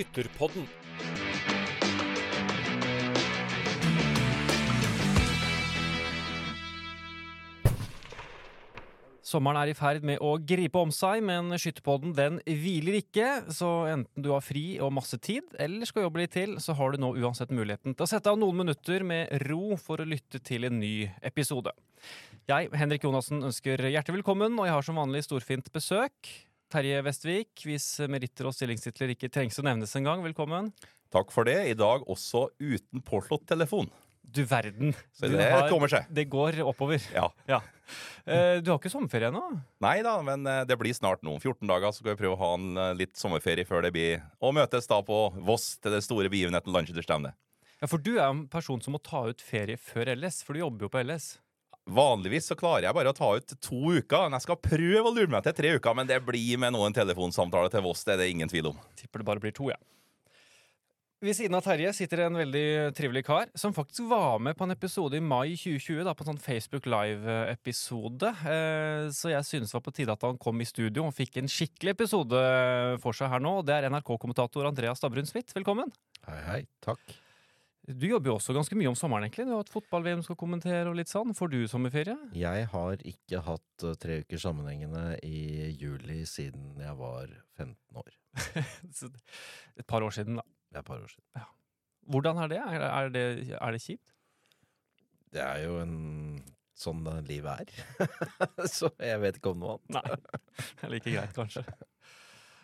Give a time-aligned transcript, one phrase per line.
[0.00, 0.64] Skytterpodden.
[9.20, 13.28] Sommeren er i ferd med å gripe om seg, men Skytterpodden den hviler ikke.
[13.52, 16.96] Så enten du har fri og masse tid, eller skal jobbe litt til, så har
[16.96, 20.40] du nå uansett muligheten til å sette av noen minutter med ro for å lytte
[20.40, 21.76] til en ny episode.
[22.48, 26.32] Jeg, Henrik Jonassen, ønsker hjertelig velkommen, og jeg har som vanlig storfint besøk.
[26.70, 30.70] Terje Vestvik, hvis meritter og stillingstitler ikke trengs å nevnes engang, velkommen.
[31.10, 31.56] Takk for det.
[31.72, 33.90] I dag også uten påslått telefon.
[34.30, 34.92] Du verden.
[35.12, 36.06] Så det har- kommer seg.
[36.14, 37.02] Det går oppover.
[37.12, 37.28] Ja.
[37.48, 37.60] Ja.
[38.24, 39.60] Eh, Du har ikke sommerferie ennå?
[39.82, 41.34] Nei da, men eh, det blir snart nå.
[41.34, 43.92] Om 14 dager så skal vi prøve å ha en eh, litt sommerferie før det
[43.92, 47.34] blir å møtes da på Voss til det store begivenheten Landsskytterstevnet.
[47.82, 50.60] Ja, for du er en person som må ta ut ferie før LS, for du
[50.60, 51.38] jobber jo på LS.
[51.90, 54.26] Vanligvis så klarer jeg bare å ta ut to uker.
[54.28, 56.94] Men jeg skal prøve å lure meg til tre uker, men det blir med noen
[56.96, 58.04] telefonsamtaler til Voss.
[58.06, 58.84] Det er det ingen tvil om.
[59.00, 59.78] Tipper det bare blir to, ja.
[61.20, 64.72] Ved siden av Terje sitter en veldig trivelig kar som faktisk var med på en
[64.72, 65.98] episode i mai 2020.
[66.06, 68.30] da, På en sånn Facebook Live-episode.
[68.48, 71.36] Eh, så jeg synes det var på tide at han kom i studio og fikk
[71.42, 72.40] en skikkelig episode
[73.04, 73.58] for seg her nå.
[73.68, 75.52] Det er NRK-kommentator Andreas Stabrun Smith.
[75.52, 75.92] Velkommen.
[76.24, 76.62] Hei, hei.
[76.88, 77.04] Takk.
[77.88, 79.46] Du jobber jo også ganske mye om sommeren, egentlig.
[79.48, 81.32] Du har hatt fotball-VM skal kommentere og litt sånn.
[81.36, 82.16] Får du sommerferie?
[82.36, 88.12] Jeg har ikke hatt uh, tre uker sammenhengende i juli siden jeg var 15 år.
[89.80, 90.46] Et par år siden, da.
[90.70, 91.48] Er et par år siden.
[92.10, 92.60] Hvordan er det?
[92.62, 93.24] Er, det,
[93.56, 94.12] er det kjipt?
[95.34, 95.96] Det er jo en
[96.78, 98.06] sånn livet er.
[98.76, 99.96] Så jeg vet ikke om noe annet.
[99.98, 100.60] Nei.
[100.60, 101.64] Det er like greit, kanskje.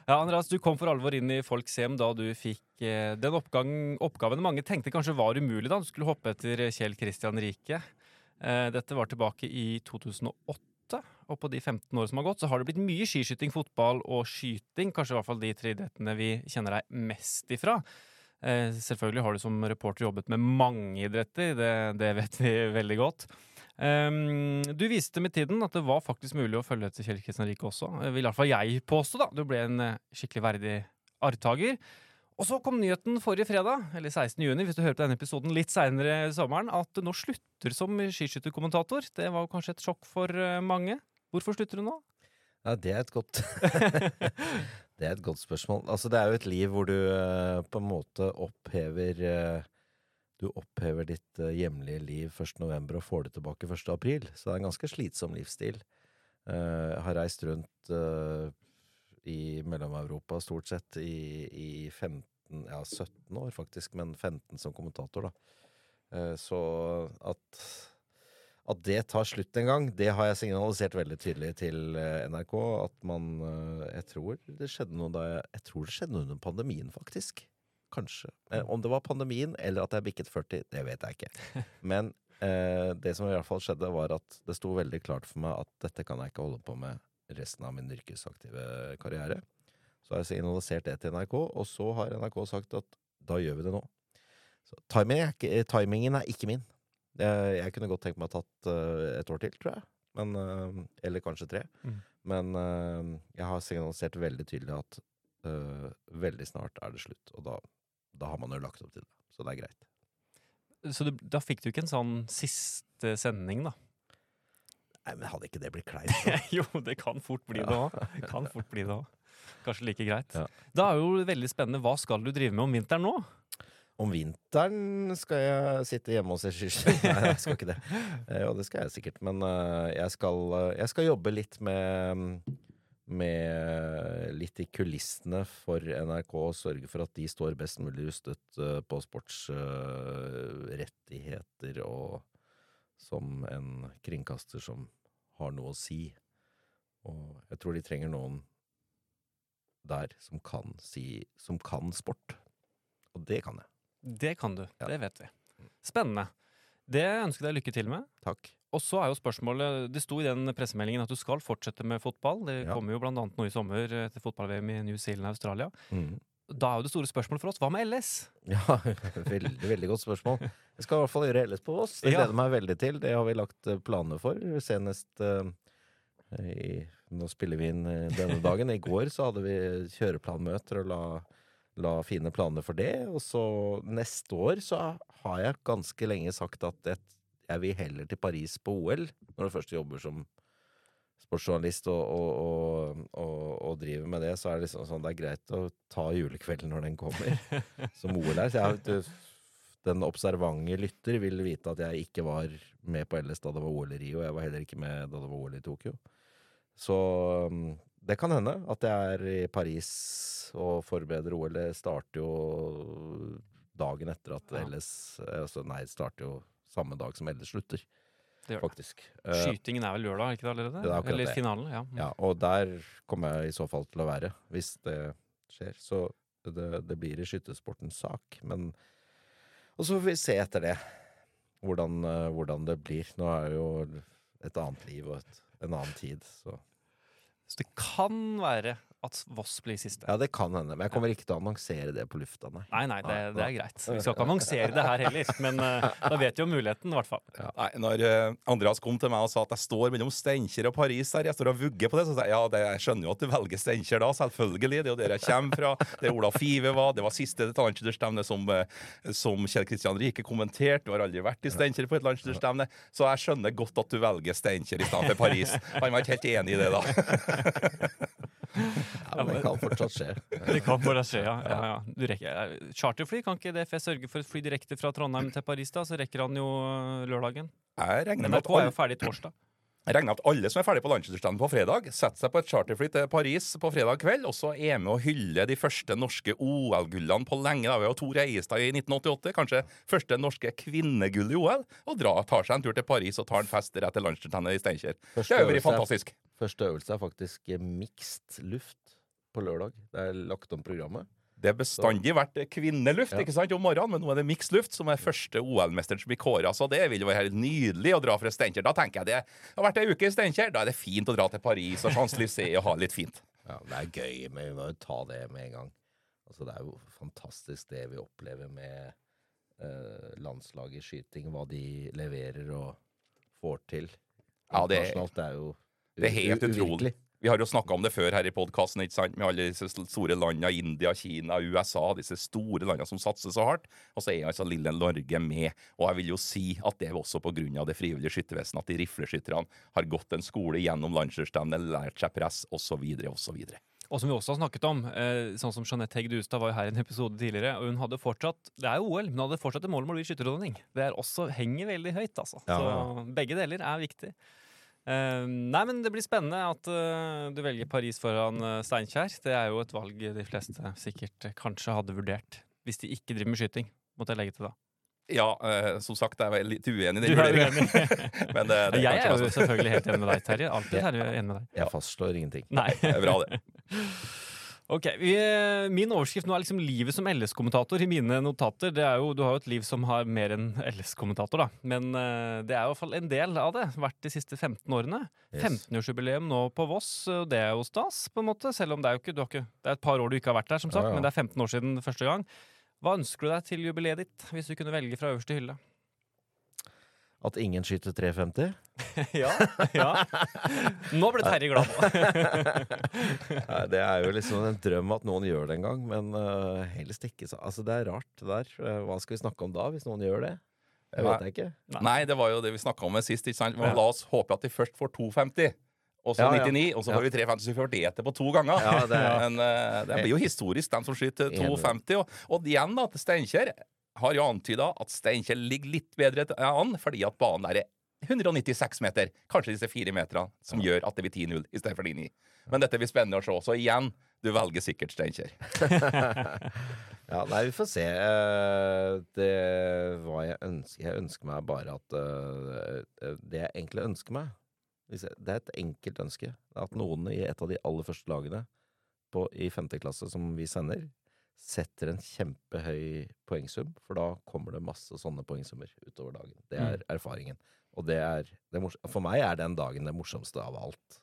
[0.06, 3.34] Ja, Andreas, Du kom for alvor inn i folks hjem da du fikk eh, den
[3.34, 7.80] oppgang, oppgaven mange tenkte kanskje var umulig da du skulle hoppe etter Kjell Kristian Rike.
[8.38, 12.52] Eh, dette var tilbake i 2008, og på de 15 år som har gått, så
[12.52, 14.94] har det blitt mye skiskyting, fotball og skyting.
[14.94, 17.80] Kanskje i hvert fall de tre idrettene vi kjenner deg mest ifra.
[18.46, 23.02] Eh, selvfølgelig har du som reporter jobbet med mange idretter, det, det vet vi veldig
[23.02, 23.26] godt.
[23.76, 27.48] Um, du viste med tiden at det var faktisk mulig å følge etter Kjell Kristian
[27.48, 27.90] Rike også.
[28.00, 29.28] Eh, Vil i hvert fall jeg påstå, da.
[29.36, 30.76] Du ble en eh, skikkelig verdig
[31.26, 31.76] arvtaker.
[32.36, 34.40] Og så kom nyheten forrige fredag, eller 16.
[34.44, 37.76] juni, hvis du hører på denne episoden litt seinere i sommeren, at du nå slutter
[37.76, 39.08] som skiskytterkommentator.
[39.16, 40.98] Det var kanskje et sjokk for eh, mange.
[41.32, 41.96] Hvorfor slutter du nå?
[42.66, 43.44] Ja, det er et godt
[44.96, 45.84] Det er et godt spørsmål.
[45.92, 49.66] Altså, det er jo et liv hvor du uh, på en måte opphever uh,
[50.40, 52.60] Du opphever ditt uh, hjemlige liv 1.
[52.62, 53.88] november og får det tilbake 1.
[53.94, 54.28] april.
[54.34, 55.80] Så det er en ganske slitsom livsstil.
[56.46, 57.88] Jeg har reist rundt
[59.26, 62.22] i Mellom-Europa stort sett i, i 15
[62.68, 66.36] Ja, 17 år faktisk, men 15 som kommentator, da.
[66.38, 66.60] Så
[67.18, 67.58] at
[68.66, 72.54] at det tar slutt en gang, det har jeg signalisert veldig tydelig til eh, NRK.
[72.82, 76.26] At man eh, Jeg tror det skjedde noe da jeg Jeg tror det skjedde noe
[76.26, 77.44] under pandemien, faktisk.
[77.96, 78.30] Kanskje.
[78.52, 81.62] Eh, om det var pandemien eller at jeg bikket 40, det vet jeg ikke.
[81.92, 82.12] Men
[82.44, 85.64] eh, det som i hvert fall skjedde, var at det sto veldig klart for meg
[85.64, 87.00] at dette kan jeg ikke holde på med
[87.36, 89.40] resten av min yrkesaktive karriere.
[90.06, 93.58] Så har jeg signalisert det til NRK, og så har NRK sagt at da gjør
[93.58, 93.82] vi det nå.
[94.66, 96.62] Så timingen er ikke, timingen er ikke min.
[97.18, 99.86] Jeg, jeg kunne godt tenkt meg å tatt uh, et år til, tror jeg.
[100.18, 101.62] Men, uh, eller kanskje tre.
[101.82, 101.98] Mm.
[102.30, 105.02] Men uh, jeg har signalisert veldig tydelig at
[106.10, 107.30] veldig snart er det slutt.
[107.38, 107.52] Og da,
[108.20, 109.10] da, har man jo lagt opp til det.
[109.36, 110.94] Så det er greit.
[110.94, 113.74] Så du, da fikk du ikke en sånn siste sending, da?
[115.06, 116.12] Nei, men hadde ikke det blitt kleint?
[116.56, 117.94] jo, det kan fort bli det òg.
[118.26, 119.06] Kan fort bli det òg.
[119.66, 120.34] Kanskje like greit.
[120.34, 120.46] Ja.
[120.74, 121.82] Da er jo veldig spennende.
[121.84, 123.14] Hva skal du drive med om vinteren nå?
[124.02, 126.98] Om vinteren skal jeg sitte hjemme og se skiskyting.
[127.06, 127.78] Nei, jeg skal ikke det.
[128.26, 129.22] Eh, Jo, det skal jeg sikkert.
[129.24, 132.42] Men uh, jeg, skal, uh, jeg skal jobbe litt med
[133.06, 138.58] med litt i kulissene for NRK å sørge for at de står best mulig rustet
[138.58, 142.22] uh, på sportsrettigheter og
[142.98, 144.88] som en kringkaster som
[145.38, 146.14] har noe å si.
[147.06, 148.42] Og jeg tror de trenger noen
[149.86, 152.34] der som kan si Som kan sport.
[153.14, 153.66] Og det kan jeg.
[154.02, 154.66] Det kan du.
[154.80, 154.86] Ja.
[154.90, 155.26] Det vet vi.
[155.82, 156.26] Spennende.
[156.86, 158.06] Det ønsker jeg deg lykke til med.
[158.26, 158.52] Takk.
[158.74, 162.02] Og så er jo spørsmålet Det sto i den pressemeldingen at du skal fortsette med
[162.02, 162.44] fotball.
[162.46, 162.74] Det Ja.
[162.74, 165.70] kommer jo blant annet nå i sommer etter til fotball-VM i New Zealand og Australia.
[165.90, 166.18] Mm.
[166.46, 168.10] Da er jo det store spørsmålet for oss hva med LS?
[168.46, 168.62] Ja,
[169.34, 170.38] veldig, veldig godt spørsmål.
[170.42, 172.00] Jeg skal i hvert fall gjøre LS på Voss.
[172.04, 172.38] Det gleder ja.
[172.38, 173.00] meg veldig til.
[173.02, 174.38] Det har vi lagt eh, planer for.
[174.62, 175.42] Senest uh,
[176.38, 176.84] i,
[177.16, 178.70] Nå spiller vi inn eh, denne dagen.
[178.70, 179.56] I går så hadde vi
[179.96, 181.00] kjøreplanmøter og la,
[181.82, 182.94] la fine planer for det.
[183.10, 183.42] Og så
[183.84, 184.80] neste år så
[185.22, 187.02] har jeg ganske lenge sagt at jeg,
[187.46, 189.06] jeg vil heller til Paris på OL,
[189.36, 190.24] når du først jobber som
[191.26, 195.20] sportsjournalist og, og, og, og, driver med det, så er det liksom sånn det er
[195.20, 197.40] greit å ta julekvelden når den kommer,
[198.00, 198.52] som OL er.
[198.52, 199.02] Så jeg,
[199.86, 202.54] den observante lytter vil vite at jeg ikke var
[202.86, 205.18] med på LS da det var OL i Rio, jeg var heller ikke med da
[205.18, 205.94] det var OL i Tokyo.
[206.76, 206.96] Så
[208.06, 209.88] det kan hende at jeg er i Paris
[210.56, 211.52] og forbereder OL.
[211.56, 212.30] Det starter jo
[213.76, 214.64] dagen etter at Ja.
[214.68, 216.32] LS eh, altså, Nei, det starter jo
[216.72, 217.82] samme dag som LS slutter,
[218.46, 218.68] Det gjør det.
[218.70, 219.02] faktisk.
[219.24, 220.82] Eh, Skytingen er vel lørdag, ikke det allerede?
[220.86, 221.34] Det er Eller det.
[221.34, 221.82] finalen, ja.
[221.98, 222.76] Ja, og der
[223.06, 224.98] kommer jeg i så fall til å være, hvis det
[225.52, 225.74] skjer.
[225.76, 226.04] Så
[226.46, 228.38] det, det blir i skyttersportens sak.
[228.42, 228.72] Men
[229.78, 230.76] Og så får vi se etter det
[231.66, 233.04] hvordan, eh, hvordan det blir.
[233.18, 234.02] Nå er det jo
[234.46, 236.54] et annet liv og et, en annen tid, så
[237.48, 240.06] Så det kan være at Voss blir siste.
[240.08, 240.76] Ja, det kan hende.
[240.76, 242.64] Men jeg kommer ikke til å annonsere det på lufta, nei.
[242.72, 243.78] Nei, nei, det, det er greit.
[243.80, 246.98] Vi skal ikke annonsere det her heller, men uh, da vet vi jo muligheten, i
[246.98, 247.24] hvert fall.
[247.56, 250.76] Nei, når uh, Andreas kom til meg og sa at jeg står mellom Steinkjer og
[250.76, 253.08] Paris der, jeg står og vugger på det, så sa jeg ja, det, jeg skjønner
[253.08, 254.82] jo at du velger Steinkjer da, selvfølgelig.
[254.82, 255.72] Det er jo der jeg kommer fra.
[256.00, 256.96] Det er Ola Five var.
[256.96, 258.66] Det var siste landslagsstevne som, eh,
[259.12, 260.86] som Kjell Kristian Rike kommenterte.
[260.86, 264.00] Du har aldri vært i Steinkjer på et landslagsstevne, så jeg skjønner godt at du
[264.02, 265.50] velger Steinkjer i stedet for Paris.
[265.78, 266.82] Han var ikke helt enig i det, da.
[269.16, 270.10] Ja, men det kan fortsatt skje.
[270.56, 271.36] Det kan bare skje, ja.
[271.44, 271.78] ja, ja.
[271.96, 275.44] Du rekker, eh, charterfly, kan ikke DFS sørge for et fly direkte fra Trondheim til
[275.46, 275.84] Paris, da?
[275.88, 277.50] Så rekker han jo eh, lørdagen.
[277.76, 279.34] Jeg regner med at er alle, jo ferdig torsdag.
[279.86, 282.40] jeg regner med at alle som er ferdig på landslagsstevne på fredag, setter seg på
[282.40, 285.94] et charterfly til Paris på fredag kveld, og så er med å hylle de første
[285.98, 287.68] norske OL-gullene på lenge.
[287.68, 287.76] Da.
[287.82, 292.48] Vi har Tor Eiestad i 1988, kanskje første norske kvinnegull i OL, og dra, tar
[292.48, 294.98] seg en tur til Paris og tar en fest rett til landslagsstevnet i Steinkjer.
[295.20, 296.14] Det er jo er- fantastisk.
[296.36, 297.60] Første øvelse er faktisk mikst
[298.36, 298.76] mixed luft
[299.36, 299.72] på lørdag.
[299.92, 301.06] Det er lagt om programmet.
[301.36, 303.20] Det har bestandig vært kvinneluft Ja.
[303.20, 306.16] ikke sant, om morgenen, men nå er det miksluft, som er første OL-mesteren som blir
[306.16, 306.48] kåra.
[306.56, 308.64] Så det vil jo være helt nydelig å dra fra Steinkjer.
[308.64, 309.18] Da tenker jeg det
[309.58, 311.92] har vært ei uke i Steinkjer, da er det fint å dra til Paris og
[311.92, 313.20] Champs-Élysées og ha litt fint.
[313.46, 315.70] Ja, det er gøy, men vi må jo ta det med en gang.
[316.26, 318.94] Altså, det er jo fantastisk det vi opplever med
[319.60, 322.76] eh, landslaget i skyting, hva de leverer og
[323.42, 323.86] får til.
[324.52, 325.54] Ja, det er- det er jo
[325.96, 326.94] Det er helt u- utrolig.
[327.24, 328.82] Vi har jo snakka om det før her i podkasten,
[329.16, 333.64] med alle disse store landene, India, Kina, USA, disse store landene som satser så hardt.
[333.96, 335.56] Og så er altså lille Norge med.
[335.80, 338.60] Og jeg vil jo si at det er også på grunn av det frivillige skyttervesenet
[338.62, 343.40] at de rifleskytterne har gått en skole gjennom landslagsstevnet, lært seg press, osv., osv.
[343.86, 346.56] Og som vi også har snakket om, eh, sånn som Jeanette Hegg Dustad var jo
[346.58, 349.28] her i en episode tidligere, og hun hadde fortsatt Det er jo OL, men hun
[349.28, 350.56] hadde fortsatt et mål om å bli skytterdronning.
[350.74, 352.42] Det er også, henger veldig høyt, altså.
[352.48, 354.12] Ja, Så begge deler er viktig.
[354.86, 359.10] Eh, nei, men det blir spennende at uh, du velger Paris foran uh, Steinkjer.
[359.24, 362.38] Det er jo et valg de fleste sikkert eh, kanskje hadde vurdert.
[362.66, 363.66] Hvis de ikke driver med skyting,
[363.98, 364.52] måtte jeg legge til da.
[365.06, 365.26] Ja,
[365.78, 367.68] som sagt, jeg er vel litt uenig i Du den er vurderingen.
[368.34, 370.48] Men det, det jeg er jo selvfølgelig helt enig med deg, Terje.
[370.50, 371.44] Alltid er jeg enig med deg.
[371.60, 372.46] Jeg fastslår ingenting.
[372.58, 372.72] Nei.
[372.80, 373.38] det er bra, det.
[374.66, 374.86] Ok,
[375.70, 378.72] Min overskrift nå er liksom livet som LS-kommentator i mine notater.
[378.74, 381.46] Det er jo, Du har jo et liv som har mer enn LS-kommentator, da.
[381.62, 383.68] Men eh, det er i hvert fall en del av det.
[383.78, 385.04] Vært de siste 15 årene.
[385.30, 385.44] Yes.
[385.44, 388.50] 15-årsjubileum nå på Voss, og det er jo stas, på en måte.
[388.56, 390.40] Selv om det er jo ikke, ikke Det er et par år du ikke har
[390.40, 390.98] vært der, som sagt, Ja, ja.
[390.98, 392.26] men det er 15 år siden første gang.
[392.82, 395.54] Hva ønsker du deg til jubileet ditt, hvis du kunne velge fra øverste hylle?
[397.26, 398.52] At ingen skyter 350?
[399.22, 399.32] ja,
[399.74, 399.88] ja.
[400.94, 401.70] Nå ble Terje glad.
[403.50, 406.62] Nei, det er jo liksom en drøm at noen gjør det en gang, men uh,
[406.76, 407.26] helst ikke.
[407.26, 408.52] Så, altså, det er rart det der.
[408.62, 410.34] Eh, hva skal vi snakke om da, hvis noen gjør det?
[410.94, 411.50] Det vet jeg ikke.
[411.82, 413.26] Nei, det var jo det vi snakka om sist.
[413.26, 413.58] ikke sant?
[413.58, 415.56] Men La oss håpe at de først får 2,50.
[416.06, 416.44] Og så Ja, ja.
[416.46, 416.96] 99, og så Ja.
[417.00, 418.62] får vi 3,50, så vi får delt det på to ganger.
[418.62, 421.98] Ja, det Men uh, det blir jo historisk, de som skyter 2,50.
[421.98, 423.50] Og, og igjen da, til Steinkjer
[424.00, 427.70] har jo antyda at Steinkjer ligger litt bedre an, fordi at banen der er
[428.06, 429.10] 196 meter.
[429.32, 432.10] Kanskje disse fire meterne som gjør at det blir 10-0 i stedet for 9-9.
[432.52, 433.34] Men dette blir spennende å se.
[433.42, 433.88] Så igjen,
[434.22, 435.32] du velger sikkert Steinkjer.
[437.06, 437.82] Ja, nei, vi får se.
[437.86, 439.30] Eh, Det
[440.02, 444.32] hva jeg ønsker Jeg ønsker meg bare at eh, Det jeg egentlig ønsker meg
[444.90, 446.32] Det er et enkelt ønske.
[446.58, 448.42] At noen i et av de aller første lagene
[449.14, 450.88] på, i femte klasse som vi sender,
[451.36, 456.36] setter en kjempehøy poengsum, for da kommer det masse sånne poengsummer utover dagen.
[456.50, 457.38] Det er erfaringen.
[457.76, 461.00] Og det er det er For meg er den dagen det morsomste av alt.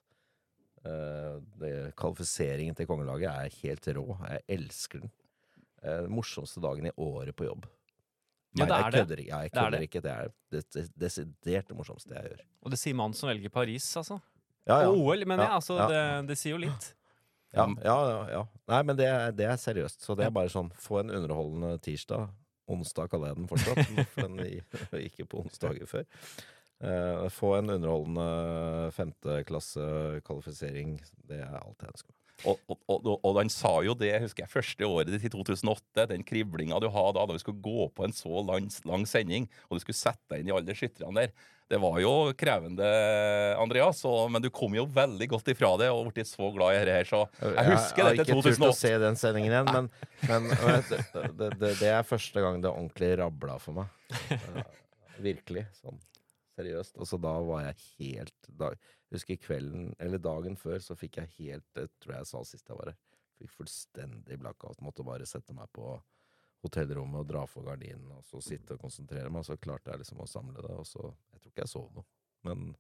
[0.84, 4.18] Uh, det, kvalifiseringen til kongelaget er helt rå.
[4.28, 5.14] Jeg elsker den.
[5.84, 7.70] Uh, Den morsomste dagen i året på jobb.
[8.58, 9.30] Ja, det er jeg kødder ikke.
[9.30, 9.88] Ja, jeg Det er kødder det.
[9.88, 10.02] ikke.
[10.02, 12.44] Det er det det desidert det morsomste jeg gjør.
[12.64, 14.20] Og det sier mannen som velger Paris, altså.
[14.68, 14.90] Ja, ja.
[14.92, 15.88] Og OL, men Ja, ja, altså, ja.
[15.88, 16.90] Det, det sier jo litt.
[17.54, 18.42] Ja, ja, ja, ja.
[18.72, 20.02] Nei, men det det er seriøst.
[20.06, 22.32] Så det er bare sånn få en underholdende tirsdag.
[22.74, 23.84] Onsdag kaller jeg den fortsatt,
[24.16, 24.38] for den
[25.04, 26.06] gikk jo på onsdager før.
[26.84, 28.28] Eh, få en underholdende
[28.96, 30.90] femteklassekvalifisering,
[31.30, 32.20] det er alt jeg ønsker meg.
[32.50, 36.08] Og, og, og, og han sa jo det, husker jeg, første året ditt i 2008,
[36.12, 39.48] den kriblinga du hadde da da vi skulle gå på en så lang, lang sending,
[39.70, 41.34] og du skulle sette deg inn i alle skytterne der.
[41.72, 42.88] Det var jo krevende,
[43.58, 46.82] Andreas, og, men du kom jo veldig godt ifra det og ble så glad i
[46.84, 48.28] dette her, så jeg husker dette 2008.
[48.28, 49.92] Jeg har ikke turt å se den sendingen igjen, men,
[50.30, 50.52] men
[51.40, 54.50] det, det, det er første gang det ordentlig rabla for meg.
[55.32, 55.66] Virkelig.
[55.80, 56.02] Sånn
[56.58, 56.98] seriøst.
[57.02, 58.74] Altså, da var jeg helt da,
[59.14, 62.70] husker kvelden, eller dagen før, så fikk jeg helt Det tror jeg jeg sa sist
[62.70, 63.00] jeg var her.
[63.40, 64.82] Fikk fullstendig blackout.
[64.86, 65.94] Måtte bare sette meg på
[66.64, 69.44] hotellrommet og dra for gardinen og så sitte og konsentrere meg.
[69.44, 71.90] Og Så klarte jeg liksom å samle det, og så Jeg tror ikke jeg sov
[71.96, 72.06] noe,
[72.48, 72.76] men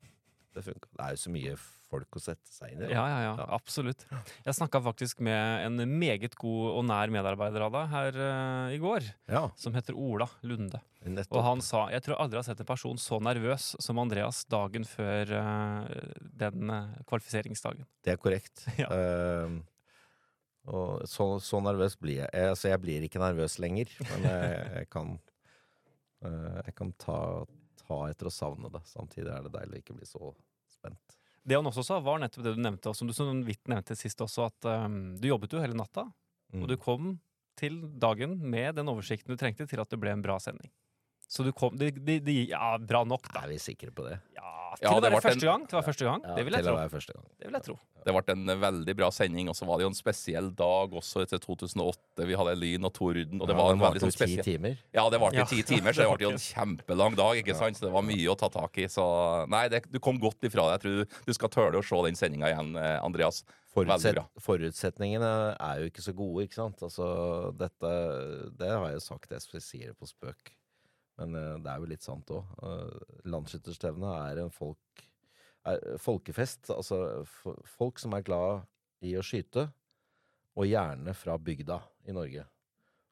[0.55, 0.89] det funka.
[0.93, 1.55] Det er jo så mye
[1.93, 2.91] folk å sette seg inn i.
[2.93, 3.45] Ja, ja, ja, Ja.
[3.53, 4.05] absolutt.
[4.47, 8.79] Jeg snakka faktisk med en meget god og nær medarbeider av deg her uh, i
[8.81, 10.81] går, Ja, som heter Ola Lunde.
[11.03, 11.37] nettopp.
[11.37, 14.41] Og han sa jeg tror aldri jeg har sett en person så nervøs som Andreas
[14.49, 15.85] dagen før uh,
[16.41, 17.85] den uh, kvalifiseringsdagen.
[18.03, 18.65] Det er korrekt.
[18.81, 18.89] Ja.
[18.89, 19.61] Ehm,
[20.65, 22.29] og så, så nervøs blir jeg.
[22.49, 25.17] Altså, jeg blir ikke nervøs lenger, men jeg, jeg kan
[26.23, 27.15] Jeg kan ta,
[27.87, 28.81] ta etter å savne det.
[28.89, 30.33] Samtidig er det deilig å ikke bli så
[30.71, 31.17] spent.
[31.43, 34.21] Det han også sa, var nettopp det du nevnte, som du så vidt nevnte sist
[34.23, 36.07] også, at um, du jobbet jo hele natta,
[36.53, 36.61] Mm.
[36.61, 37.05] og du kom
[37.57, 40.69] til dagen med den oversikten du trengte til at det ble en bra sending.
[41.33, 43.47] Så du kom de, de, de, Ja, bra nok, da.
[43.47, 44.19] Er vi sikre på det?
[44.35, 45.63] Ja, til Ja, å det være første gang.
[45.69, 46.21] Til å være første gang.
[46.27, 46.73] Ja, det vil jeg tro.
[46.73, 47.25] å være første gang.
[47.39, 47.75] Det vil jeg tro.
[48.03, 51.23] Det ble en veldig bra sending, og så var det jo en spesiell dag også
[51.23, 52.25] etter 2008.
[52.29, 54.45] Vi hadde lyn og torden, og det Ja, var en veldig varte sånn jo ti
[54.51, 54.77] timer.
[54.93, 55.45] Ja, det varte Ja.
[55.49, 57.79] ti timer, så det ble jo en kjempelang dag, ikke sant?
[57.79, 58.85] Så det var mye å ta tak i.
[58.91, 59.05] Så
[59.49, 60.77] nei, det, du kom godt ifra det.
[60.77, 63.41] Jeg tror du, du skal tåle å se den sendinga igjen, eh, Andreas.
[63.73, 66.83] Forutset, forutsetningene er jo ikke så gode, ikke sant?
[66.85, 67.07] Altså,
[67.57, 67.93] dette
[68.59, 70.51] Det har jeg jo sagt, jeg sier det på spøk.
[71.21, 72.53] Men eh, det er jo litt sant òg.
[73.29, 75.05] Landsskytterstevnet er en folk,
[75.69, 76.71] er folkefest.
[76.73, 77.23] Altså
[77.77, 78.67] folk som er glad
[79.03, 79.67] i å skyte,
[80.53, 81.79] og gjerne fra bygda
[82.09, 82.45] i Norge.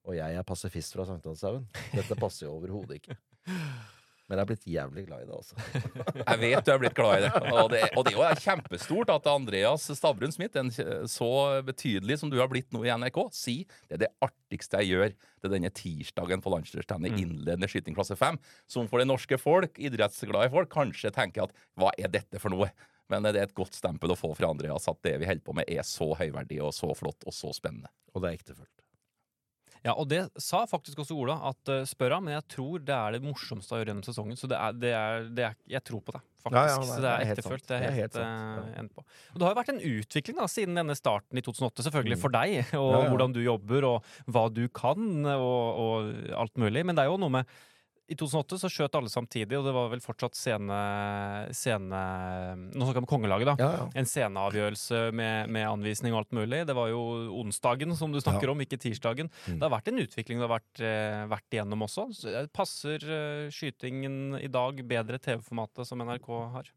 [0.07, 1.67] Og jeg er pasifist fra Sankthanshaugen.
[1.93, 3.17] Dette passer jo overhodet ikke.
[4.31, 5.55] Men jeg er blitt jævlig glad i det, også.
[6.31, 7.31] Jeg vet du er blitt glad i det.
[7.51, 10.71] Og det, og det er kjempestort at Andreas Stavrum Smith, en
[11.11, 11.31] så
[11.67, 15.11] betydelig som du har blitt nå i NRK, sier det er det artigste jeg gjør
[15.43, 18.39] til denne tirsdagen på landslagsstevnet i innledende skyting klasse 5.
[18.71, 22.71] Som for det norske folk, idrettsglade folk, kanskje tenker at hva er dette for noe?
[23.11, 25.57] Men det er et godt stempel å få fra Andreas at det vi holder på
[25.59, 27.91] med, er så høyverdig og så flott og så spennende.
[28.15, 28.80] Og det er ektefølt.
[29.81, 32.93] Ja, og det sa faktisk også Ola, at uh, spør han, men jeg tror det
[32.93, 34.37] er det morsomste å gjøre gjennom sesongen.
[34.37, 36.59] Så det er, det er, det er Jeg tror på det, faktisk.
[36.59, 37.65] Ja, ja, nei, så det er er sant.
[37.71, 39.05] Det er helt, helt uh, på.
[39.33, 42.21] Og det har jo vært en utvikling da, siden denne starten i 2008, selvfølgelig, Mm.
[42.21, 43.01] for deg, og ja.
[43.09, 46.85] hvordan du jobber, og hva du kan, og, og alt mulig.
[46.85, 47.57] Men det er jo noe med
[48.11, 50.77] i 2008 så skjøt alle samtidig, og det var vel fortsatt scene...
[51.55, 52.01] scene
[52.73, 53.55] nå snakker jeg om kongelaget, da.
[53.61, 53.85] Ja, ja.
[54.01, 56.61] En sceneavgjørelse med, med anvisning og alt mulig.
[56.67, 57.01] Det var jo
[57.41, 58.55] onsdagen som du snakker Ja.
[58.55, 59.31] om, ikke tirsdagen.
[59.47, 59.57] Mm.
[59.59, 62.07] Det har vært en utvikling det har vært, eh, vært igjennom også.
[62.55, 66.27] Passer eh, skytingen i dag bedre TV-formatet som NRK
[66.57, 66.71] har?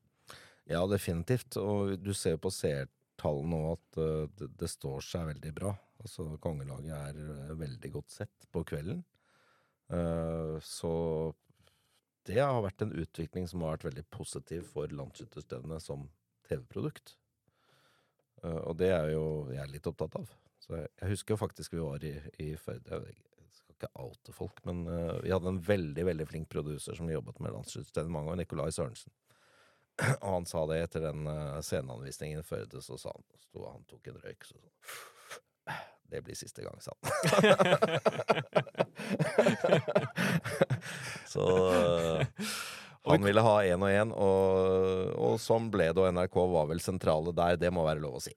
[0.71, 1.59] Ja, definitivt.
[1.61, 5.75] Og du ser jo på seertallene nå at eh, det, det står seg veldig bra.
[6.05, 9.03] Altså, Kongelaget er veldig godt sett på kvelden.
[9.93, 10.95] Eh, så
[12.25, 16.07] det har vært en utvikling som har vært veldig positiv for landsskytterstevnet som
[16.49, 17.17] TV-produkt.
[18.43, 20.33] Eh, og det er jo jeg litt opptatt av.
[20.65, 23.03] Så jeg, husker jo faktisk vi var i, i Førde.
[23.53, 27.43] Skal ikke oute folk, men uh, vi hadde en veldig veldig flink produser som jobbet
[27.45, 29.13] med landsskytterstevnet mange år, Nikolai Sørensen.
[30.25, 33.85] Og han sa det etter den uh, sceneanvisningen i Førde, så sa han, sto han
[33.91, 35.77] tok en røyk, så sa
[36.15, 37.11] Det blir siste gang, sa han.
[41.27, 41.47] så
[43.05, 46.81] han ville ha én og én, og, og sånn ble det, og NRK var vel
[46.81, 48.33] sentrale der, det må være lov å si.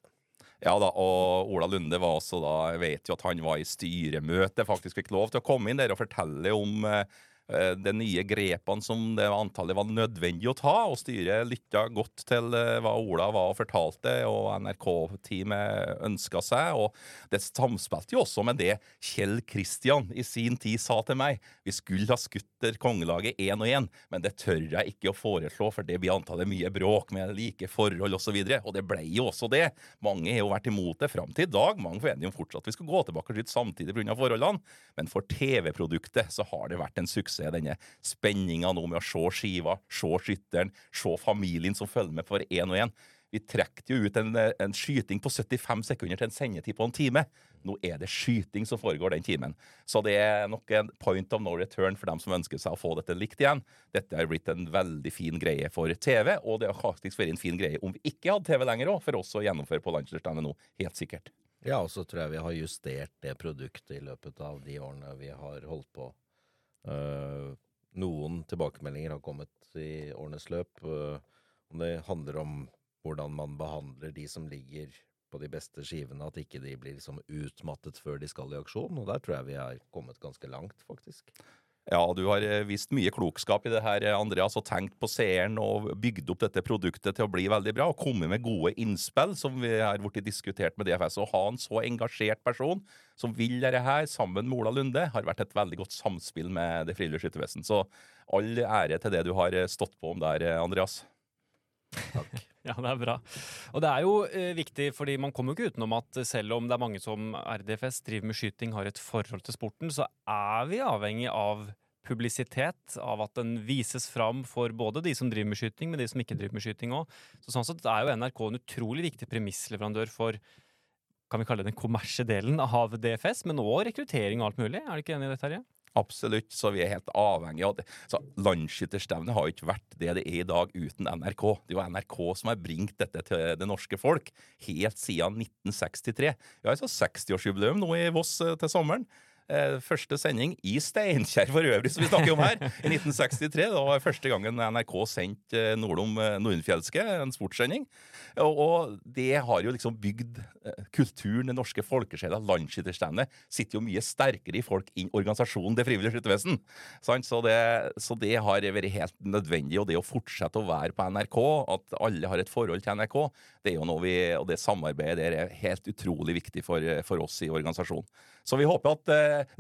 [0.66, 3.68] Ja da, og Ola Lunde var også da Jeg vet jo at han var i
[3.68, 7.04] styremøte, faktisk fikk lov til å komme inn der og fortelle om eh,
[7.48, 10.76] de nye grepene som det antallet var nødvendig å ta.
[10.92, 16.80] Og styret lytta godt til eh, hva Ola var og fortalte, og NRK-teamet ønska seg.
[16.80, 16.92] Og
[17.32, 21.42] det samspilte jo også med det Kjell Kristian i sin tid sa til meg.
[21.68, 22.46] Vi skulle ha skutt
[22.82, 26.50] kongelaget én og én, men det tør jeg ikke å foreslå, for det blir antallet
[26.50, 28.34] mye bråk med like forhold osv.
[28.34, 29.70] Og, så og det ble jo også det.
[30.06, 31.80] Mange har jo vært imot det fram til i dag.
[31.82, 34.18] Mange forventer jo fortsatt at vi skal gå tilbake og skyte samtidig pga.
[34.18, 34.78] forholdene.
[34.98, 39.24] Men for TV-produktet så har det vært en suksess, denne spenninga nå med å se
[39.40, 42.96] skiva, se skytteren, se familien som følger med for én og én.
[43.32, 46.94] Vi trekte jo ut en, en skyting på 75 sekunder til en sendetid på en
[46.96, 47.26] time.
[47.68, 49.56] Nå er det skyting som foregår den timen.
[49.86, 52.80] Så det er nok en point of no return for dem som ønsker seg å
[52.80, 53.64] få dette likt igjen.
[53.96, 57.42] Dette har blitt en veldig fin greie for TV, og det har faktisk vært en
[57.42, 60.48] fin greie om vi ikke hadde TV lenger òg, for oss å gjennomføre på Landslagsstevnet
[60.48, 60.56] nå.
[60.80, 61.34] Helt sikkert.
[61.66, 65.18] Ja, og så tror jeg vi har justert det produktet i løpet av de årene
[65.20, 66.14] vi har holdt på.
[66.88, 67.50] Eh,
[68.00, 70.84] noen tilbakemeldinger har kommet i årenes løp.
[70.84, 71.20] eh,
[71.72, 72.70] om det handler om
[73.04, 74.94] hvordan man behandler de som ligger
[75.32, 78.98] på de beste skivene, at ikke de blir liksom utmattet før de skal i aksjon.
[79.02, 81.32] Og der tror jeg vi har kommet ganske langt, faktisk.
[81.88, 85.08] Ja, du har eh, vist mye klokskap i det her, eh, Andreas, og tenkt på
[85.08, 88.74] seeren og bygd opp dette produktet til å bli veldig bra, og kommet med gode
[88.76, 91.16] innspill, som vi har blitt diskutert med DFS.
[91.24, 92.84] Å ha en så engasjert person
[93.16, 96.92] som vil dette her, sammen med Ola Lunde, har vært et veldig godt samspill med
[96.92, 97.48] Det frivillige.
[97.64, 97.86] Så
[98.36, 101.06] all ære til det du har eh, stått på om der, Andreas.
[102.12, 102.47] Takk.
[102.68, 103.18] Ja, det er bra.
[103.72, 106.68] Og det er jo eh, viktig, fordi man kommer jo ikke utenom at selv om
[106.68, 110.68] det er mange som RDFS driver med skyting, har et forhold til sporten, så er
[110.72, 111.70] vi avhengig av
[112.08, 116.08] publisitet, av at den vises fram for både de som driver med skyting, men de
[116.08, 117.18] som ikke driver med skyting òg.
[117.44, 120.40] Så sånn sett er jo NRK en utrolig viktig premissleverandør for
[121.28, 124.80] kan vi kalle det den kommersielle delen av DFS, men òg rekruttering og alt mulig.
[124.80, 125.60] Er du ikke enig i det, Terje?
[125.98, 127.88] Absolutt, så vi er helt avhengig av det.
[128.12, 131.46] Så Landsskytterstevnet har jo ikke vært det det er i dag uten NRK.
[131.66, 134.30] Det er jo NRK som har bringt dette til det norske folk
[134.68, 136.36] helt siden 1963.
[136.38, 139.08] Vi har altså 60-årsjubileum nå i Voss eh, til sommeren.
[139.48, 143.70] Eh, første sending i Steinkjer for øvrig, som vi snakker om her, i 1963.
[143.72, 147.86] Da var første gangen NRK sendte eh, Nordom eh, Nordenfjelske, en sportssending.
[148.44, 152.42] Og, og det har jo liksom bygd eh, kulturen, den norske folkesjela.
[152.44, 156.60] landsskytterstandet, sitter jo mye sterkere i folk enn organisasjonen Det frivillige skyttervesen.
[157.00, 157.58] Så, det,
[158.04, 159.80] så det har vært helt nødvendig.
[159.80, 161.40] Og det å fortsette å være på NRK,
[161.78, 163.18] at alle har et forhold til NRK,
[163.64, 167.24] det er jo noe vi, og det samarbeidet der er helt utrolig viktig for, for
[167.24, 168.12] oss i organisasjonen.
[168.48, 169.12] Så vi håper at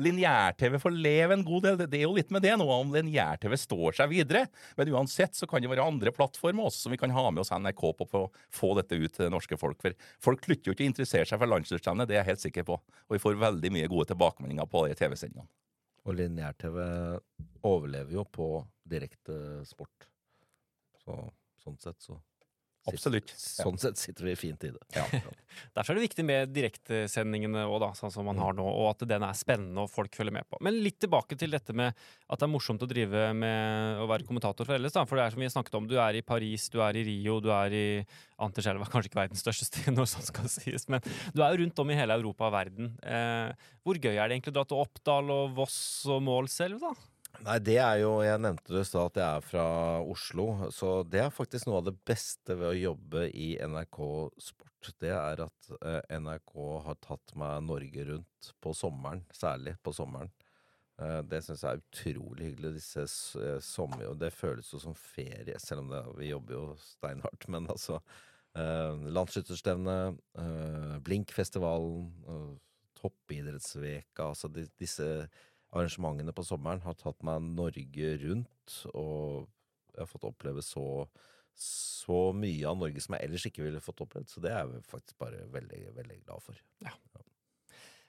[0.02, 1.80] lineær-TV får leve en god del.
[1.84, 4.46] Det, er jo litt med det nå, om lineær-TV står seg videre.
[4.80, 7.54] Men uansett så kan det være andre plattformer også som vi kan ha med oss
[7.54, 9.82] NRK på for å få dette ut til det norske folk.
[9.84, 9.98] For
[10.30, 12.80] folk slutter jo ikke å interessere seg for landslagsstevnet, det er jeg helt sikker på.
[13.08, 15.50] Og vi får veldig mye gode tilbakemeldinger på de TV-sendingene.
[16.08, 16.78] Og lineær-TV
[17.68, 18.48] overlever jo på
[18.88, 20.08] direkte sport.
[21.04, 21.20] Så
[21.64, 22.16] sånn sett så
[22.88, 23.34] Absolutt.
[23.38, 24.84] Sånn sett sitter vi fint i det.
[24.96, 25.06] Ja.
[25.78, 29.26] Derfor er det viktig med direktesendingene òg, sånn som man har nå, og at den
[29.26, 30.60] er spennende og folk følger med på.
[30.64, 34.28] Men litt tilbake til dette med at det er morsomt å drive med å være
[34.28, 34.96] kommentator for ellers.
[34.96, 35.06] Da.
[35.10, 37.40] For det er som vi snakket om, du er i Paris, du er i Rio,
[37.44, 37.88] du er i
[38.44, 41.84] Anterselva, kanskje ikke verdens største sted, når sånt skal sies, men du er jo rundt
[41.84, 42.94] om i hele Europa og verden.
[43.04, 45.80] Eh, hvor gøy er det egentlig å dra til Oppdal og Voss
[46.12, 46.96] og Mål selv, da?
[47.46, 49.66] Nei, det er jo Jeg nevnte det i stad at jeg er fra
[50.02, 54.00] Oslo, så det er faktisk noe av det beste ved å jobbe i NRK
[54.50, 54.92] Sport.
[55.02, 56.54] Det er at eh, NRK
[56.86, 60.32] har tatt meg Norge rundt på sommeren, særlig på sommeren.
[61.02, 62.76] Eh, det syns jeg er utrolig hyggelig.
[62.78, 63.04] Disse
[63.42, 64.08] eh, sommer...
[64.12, 67.50] Og det føles jo som ferie, selv om det, vi jobber jo steinhardt.
[67.54, 70.22] Men altså eh, Landsskytterstevnet,
[71.06, 72.56] Blinkfestivalen, eh,
[72.98, 75.06] Toppidrettsveka Altså de, disse
[75.78, 79.48] arrangementene på sommeren har tatt meg Norge rundt, og
[79.94, 80.86] jeg har fått oppleve så
[81.58, 84.30] så mye av Norge som jeg ellers ikke ville fått opplevd.
[84.30, 86.60] Så det er jeg faktisk bare veldig, veldig glad for.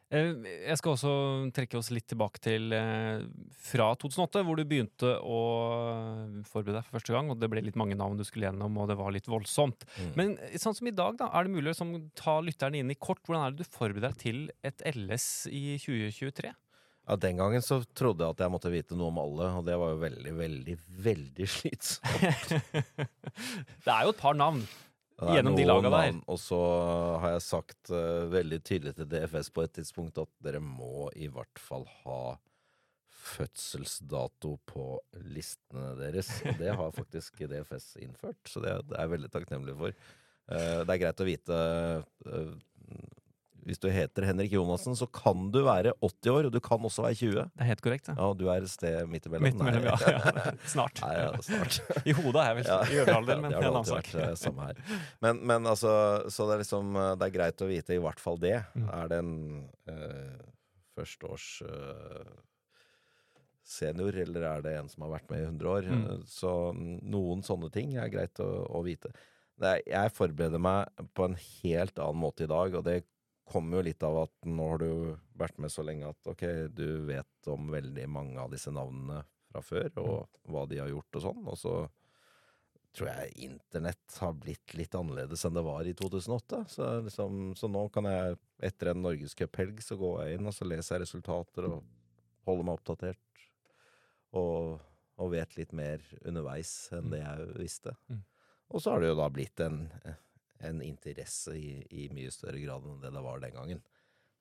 [0.08, 0.34] Eh,
[0.68, 1.12] Jeg skal også
[1.56, 3.24] trekke oss litt tilbake til eh,
[3.70, 5.40] fra 2008, hvor du begynte å
[6.48, 8.88] forberede deg for første gang, og det ble litt mange navn du skulle gjennom, og
[8.92, 9.84] det var litt voldsomt.
[9.98, 10.14] Mm.
[10.20, 13.00] Men sånn som i dag, da, er det mulig å liksom, ta lytterne inn i
[13.00, 13.24] kort?
[13.24, 16.54] Hvordan er det du forbereder deg til et LS i 2023?
[17.08, 19.78] Ja, Den gangen så trodde jeg at jeg måtte vite noe om alle, og det
[19.80, 20.74] var jo veldig, veldig,
[21.06, 22.52] veldig slitsomt.
[23.86, 24.60] det er jo et par navn.
[25.18, 26.18] Gjennom de laga der.
[26.30, 26.58] Og så
[27.22, 31.30] har jeg sagt uh, veldig tydelig til DFS på et tidspunkt at dere må i
[31.32, 32.36] hvert fall ha
[33.28, 34.86] fødselsdato på
[35.32, 36.30] listene deres.
[36.44, 39.96] Og det har faktisk DFS innført, så det, det er jeg veldig takknemlig for.
[40.48, 41.56] Uh, det er greit å vite
[42.28, 42.52] eh,
[43.68, 47.04] Hvis du heter Henrik Jonassen, så kan du være 80 år, og du kan også
[47.04, 47.34] være 20.
[47.52, 48.08] Det er helt korrekt.
[48.08, 48.14] Ja.
[48.16, 49.44] Ja, du er et sted midt imellom.
[49.44, 49.96] Midt mellom, ja.
[50.08, 50.54] ja.
[50.72, 51.02] Snart.
[51.04, 51.78] Nei, ja, snart.
[52.08, 52.78] I hodet er jeg vel Ja.
[52.88, 54.08] i ørealderen, men det er en annen sak.
[54.14, 54.82] vært eh, samme her.
[55.26, 55.92] Men, men altså,
[56.32, 58.56] så det er liksom eh, Det er greit å vite i hvert fall det.
[58.74, 58.88] Mm.
[59.02, 59.32] Er det en
[59.92, 60.36] eh,
[60.96, 62.36] førsteårs eh,
[63.68, 65.90] senior, eller er det en som har vært med i 100 år?
[65.92, 66.22] Mm.
[66.28, 69.12] Så noen sånne ting er greit å, å vite.
[69.60, 73.00] Er, jeg forbereder meg på en helt annen måte i dag, og det
[73.48, 74.90] kommer jo litt av at nå har du
[75.38, 79.62] vært med så lenge at ok, du vet om veldig mange av disse navnene fra
[79.64, 81.74] før, og hva de har gjort og sånn, og så
[82.96, 86.60] tror jeg internett har blitt litt annerledes enn det var i 2008.
[86.72, 90.66] Så, liksom, så nå kan jeg, etter en norgescuphelg, så går jeg inn og så
[90.66, 91.82] leser jeg resultater og
[92.48, 93.44] holder meg oppdatert.
[94.38, 94.78] Og,
[95.20, 97.12] og vet litt mer underveis enn Mm.
[97.12, 97.94] det jeg visste.
[98.08, 98.24] Mm.
[98.68, 99.78] Og så har det jo da blitt en,
[100.66, 103.84] en interesse i, i mye større grad enn det det var den gangen.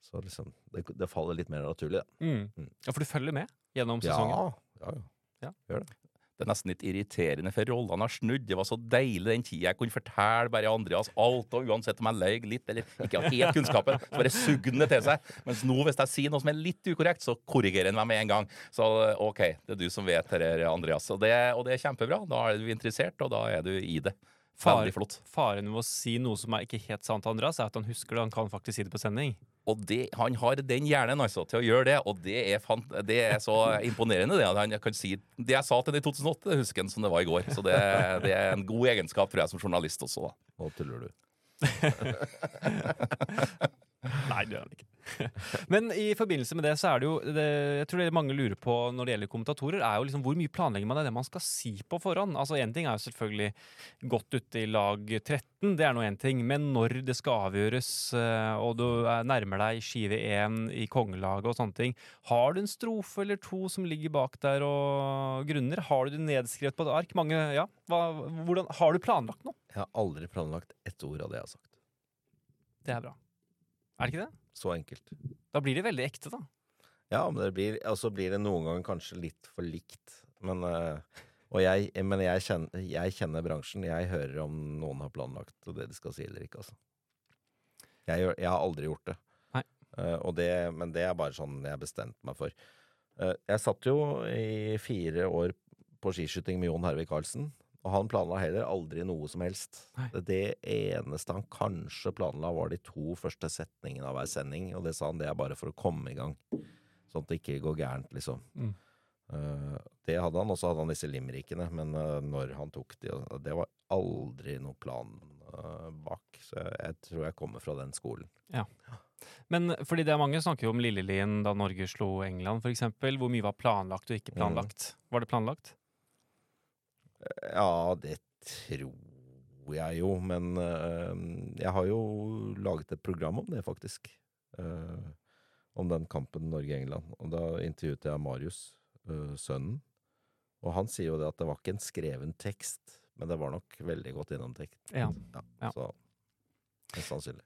[0.02, 2.24] Så liksom, det, det faller litt mer naturlig, da.
[2.24, 2.50] Mm.
[2.54, 2.68] Mm.
[2.86, 4.52] Ja, for du følger med gjennom sesongen?
[4.82, 4.98] ja, ja.
[5.38, 5.54] Ja.
[5.70, 5.96] Gjør det.
[6.38, 8.44] Det er nesten litt irriterende, for rollene har snudd.
[8.46, 12.08] Det var så deilig den tida jeg kunne fortelle bare Andreas alt, og uansett om
[12.12, 15.32] jeg løy litt eller ikke har helt kunnskapen, så bare sugde det til seg.
[15.48, 18.22] Mens nå, hvis jeg sier noe som er litt ukorrekt, så korrigerer han meg med
[18.22, 18.48] en gang.
[18.70, 18.86] Så
[19.24, 21.10] OK, det er du som vet det Andreas.
[21.10, 22.20] Og det, og det er kjempebra.
[22.30, 24.14] Da er du interessert, og da er du i det.
[24.58, 25.12] Far- Veldig flott.
[25.30, 28.16] Faren med å si noe som er ikke helt sant, Andreas, er at han husker
[28.16, 28.24] det.
[28.26, 29.36] Han kan faktisk si det på sending.
[29.70, 32.88] Og det, han har den hjernen altså, til å gjøre det, og det er, fant,
[33.06, 33.54] det er så
[33.86, 34.34] imponerende.
[34.40, 36.90] det, at Han kan si Det jeg sa til ham i 2008, det husker han
[36.90, 37.46] som det var i går.
[37.54, 37.76] Så det,
[38.24, 40.26] det er en god egenskap, tror jeg, som journalist også.
[40.26, 40.32] da.
[40.58, 41.10] Nå tuller du.
[44.06, 44.88] Nei, det gjør han ikke.
[45.72, 47.46] Men i forbindelse med det, så er det jo det,
[47.80, 50.52] Jeg tror det mange lurer på når det gjelder kommentatorer, er jo liksom hvor mye
[50.52, 52.36] planlegger man av det man skal si på forhånd?
[52.38, 53.50] Altså Én ting er jo selvfølgelig
[54.14, 56.42] godt ute i lag 13, det er nå én ting.
[56.46, 61.50] Men når det skal avgjøres, eh, og du er nærmer deg skive 1 i kongelaget
[61.50, 61.96] og sånne ting,
[62.30, 65.82] har du en strofe eller to som ligger bak der og grunner?
[65.88, 67.16] Har du det nedskrevet på et ark?
[67.18, 67.66] Mange, ja.
[67.90, 68.02] Hva,
[68.44, 69.56] hvordan, har du planlagt noe?
[69.72, 71.72] Jeg har aldri planlagt ett ord av det jeg har sagt.
[72.88, 73.16] Det er bra.
[73.98, 74.42] Er det ikke det?
[74.58, 75.12] Så enkelt.
[75.54, 76.42] Da blir det veldig ekte, da.
[77.10, 80.20] Ja, men det blir, og så blir det noen ganger kanskje litt for likt.
[80.44, 83.86] Men, øh, og jeg, men jeg, kjenner, jeg kjenner bransjen.
[83.88, 86.62] Jeg hører om noen har planlagt det de skal si eller ikke.
[86.62, 86.76] Altså.
[88.08, 89.18] Jeg, jeg har aldri gjort det.
[89.98, 90.50] Og det.
[90.78, 92.52] Men det er bare sånn jeg bestemte meg for.
[93.18, 93.96] Uh, jeg satt jo
[94.30, 95.54] i fire år
[95.98, 97.48] på skiskyting med Jon Hervik Karlsen.
[97.86, 99.84] Og han planla heller aldri noe som helst.
[99.96, 100.08] Nei.
[100.26, 104.72] Det, eneste han kanskje planla, var de to første setningene av hver sending.
[104.76, 106.34] Og det sa han det er bare for å komme i gang.
[107.08, 108.42] Sånn at det ikke går gærent, liksom.
[108.58, 108.74] Mm.
[109.28, 109.76] Uh,
[110.08, 111.68] det hadde han, og så hadde han disse limerickene.
[111.70, 113.14] Men uh, når han tok de,
[113.44, 115.14] det var aldri noe plan
[115.52, 116.42] uh, bak.
[116.42, 118.28] Så jeg, jeg tror jeg kommer fra den skolen.
[118.52, 118.66] Ja.
[119.52, 122.84] Men fordi det er mange snakker jo om Lillelien da Norge slo England, f.eks.
[122.98, 124.92] Hvor mye var planlagt og ikke planlagt?
[125.14, 125.77] Var det planlagt?
[127.52, 128.94] Ja, det tror
[129.74, 131.14] jeg jo, men eh,
[131.60, 131.98] jeg har jo
[132.56, 134.08] laget et program om det, faktisk.
[134.58, 135.08] Eh,
[135.78, 137.12] om den kampen Norge-England.
[137.18, 138.60] Og da intervjuet jeg Marius,
[139.08, 139.80] eh, sønnen.
[140.66, 143.52] Og han sier jo det at det var ikke en skreven tekst, men det var
[143.54, 144.78] nok veldig godt gjennomtenkt.
[144.90, 145.12] Ja.
[145.34, 145.70] Ja, Ja.
[145.74, 145.90] Så
[146.96, 147.44] mest sannsynlig.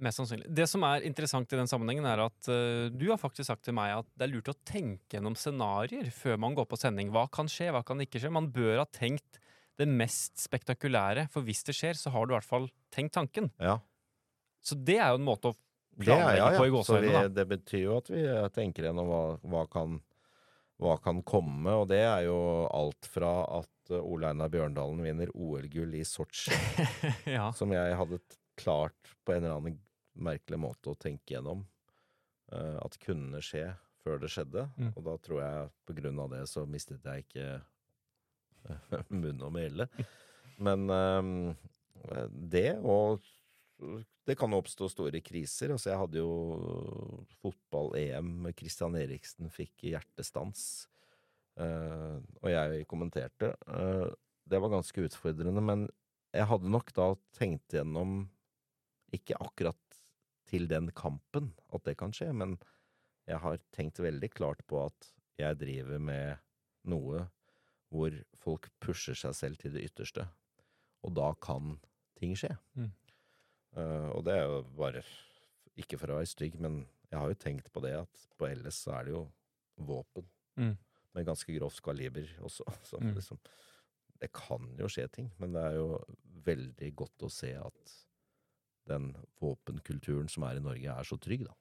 [0.00, 0.48] Mest sannsynlig.
[0.56, 3.76] Det som er interessant i den sammenhengen, er at uh, du har faktisk sagt til
[3.76, 7.12] meg at det er lurt å tenke gjennom scenarioer før man går på sending.
[7.12, 8.32] Hva kan skje, hva kan ikke skje?
[8.32, 9.40] Man bør ha tenkt
[9.80, 13.48] det mest spektakulære, for hvis det skjer, så har du i hvert fall tenkt tanken.
[13.60, 13.78] Ja.
[14.60, 15.56] Så det er jo en måte å
[16.00, 16.56] planlegge ja, på i ja.
[16.56, 17.34] Så vi, gåseøynene, da.
[17.40, 19.98] det betyr jo at vi eh, tenker gjennom hva, hva, kan,
[20.80, 25.32] hva kan komme, og det er jo alt fra at eh, Ole Einar Bjørndalen vinner
[25.32, 26.56] OL-gull i Sotsji,
[27.36, 27.48] ja.
[27.56, 28.20] som jeg hadde
[28.60, 29.80] klart på en eller annen
[30.24, 31.64] merkelig måte å tenke gjennom
[32.52, 33.66] uh, at kunne skje
[34.00, 34.66] før det skjedde.
[34.76, 34.92] Mm.
[34.94, 39.52] Og da tror jeg på grunn av det så mistet jeg ikke eh, munn og
[39.52, 39.88] mæle.
[40.60, 43.20] Men eh, det, og
[44.24, 45.74] det kan oppstå store kriser.
[45.74, 50.86] Altså, jeg hadde jo fotball-EM Christian Eriksen fikk hjertestans,
[51.60, 53.52] Uh, og jeg kommenterte.
[53.68, 54.08] Uh,
[54.48, 55.86] det var ganske utfordrende, men
[56.32, 58.22] jeg hadde nok da tenkt gjennom
[59.14, 59.89] ikke akkurat
[60.50, 62.56] til den kampen at det kan skje, men
[63.30, 66.40] jeg har tenkt veldig klart på at jeg driver med
[66.90, 67.28] noe
[67.90, 70.26] hvor folk pusher seg selv til det ytterste,
[71.06, 71.76] og da kan
[72.18, 72.52] ting skje.
[72.78, 72.90] Mm.
[73.78, 75.02] Uh, og det er jo bare
[75.78, 78.80] Ikke for å være stygg, men jeg har jo tenkt på det at på LS
[78.84, 79.24] så er det jo
[79.86, 80.26] våpen
[80.58, 80.74] Mm.
[81.14, 82.64] med ganske grovt kaliber også.
[82.84, 83.14] Så Mm.
[83.14, 83.38] liksom
[84.20, 86.04] Det kan jo skje ting, men det er jo
[86.44, 87.94] veldig godt å se at
[88.90, 91.56] den våpenkulturen som er i Norge, er så trygg, da.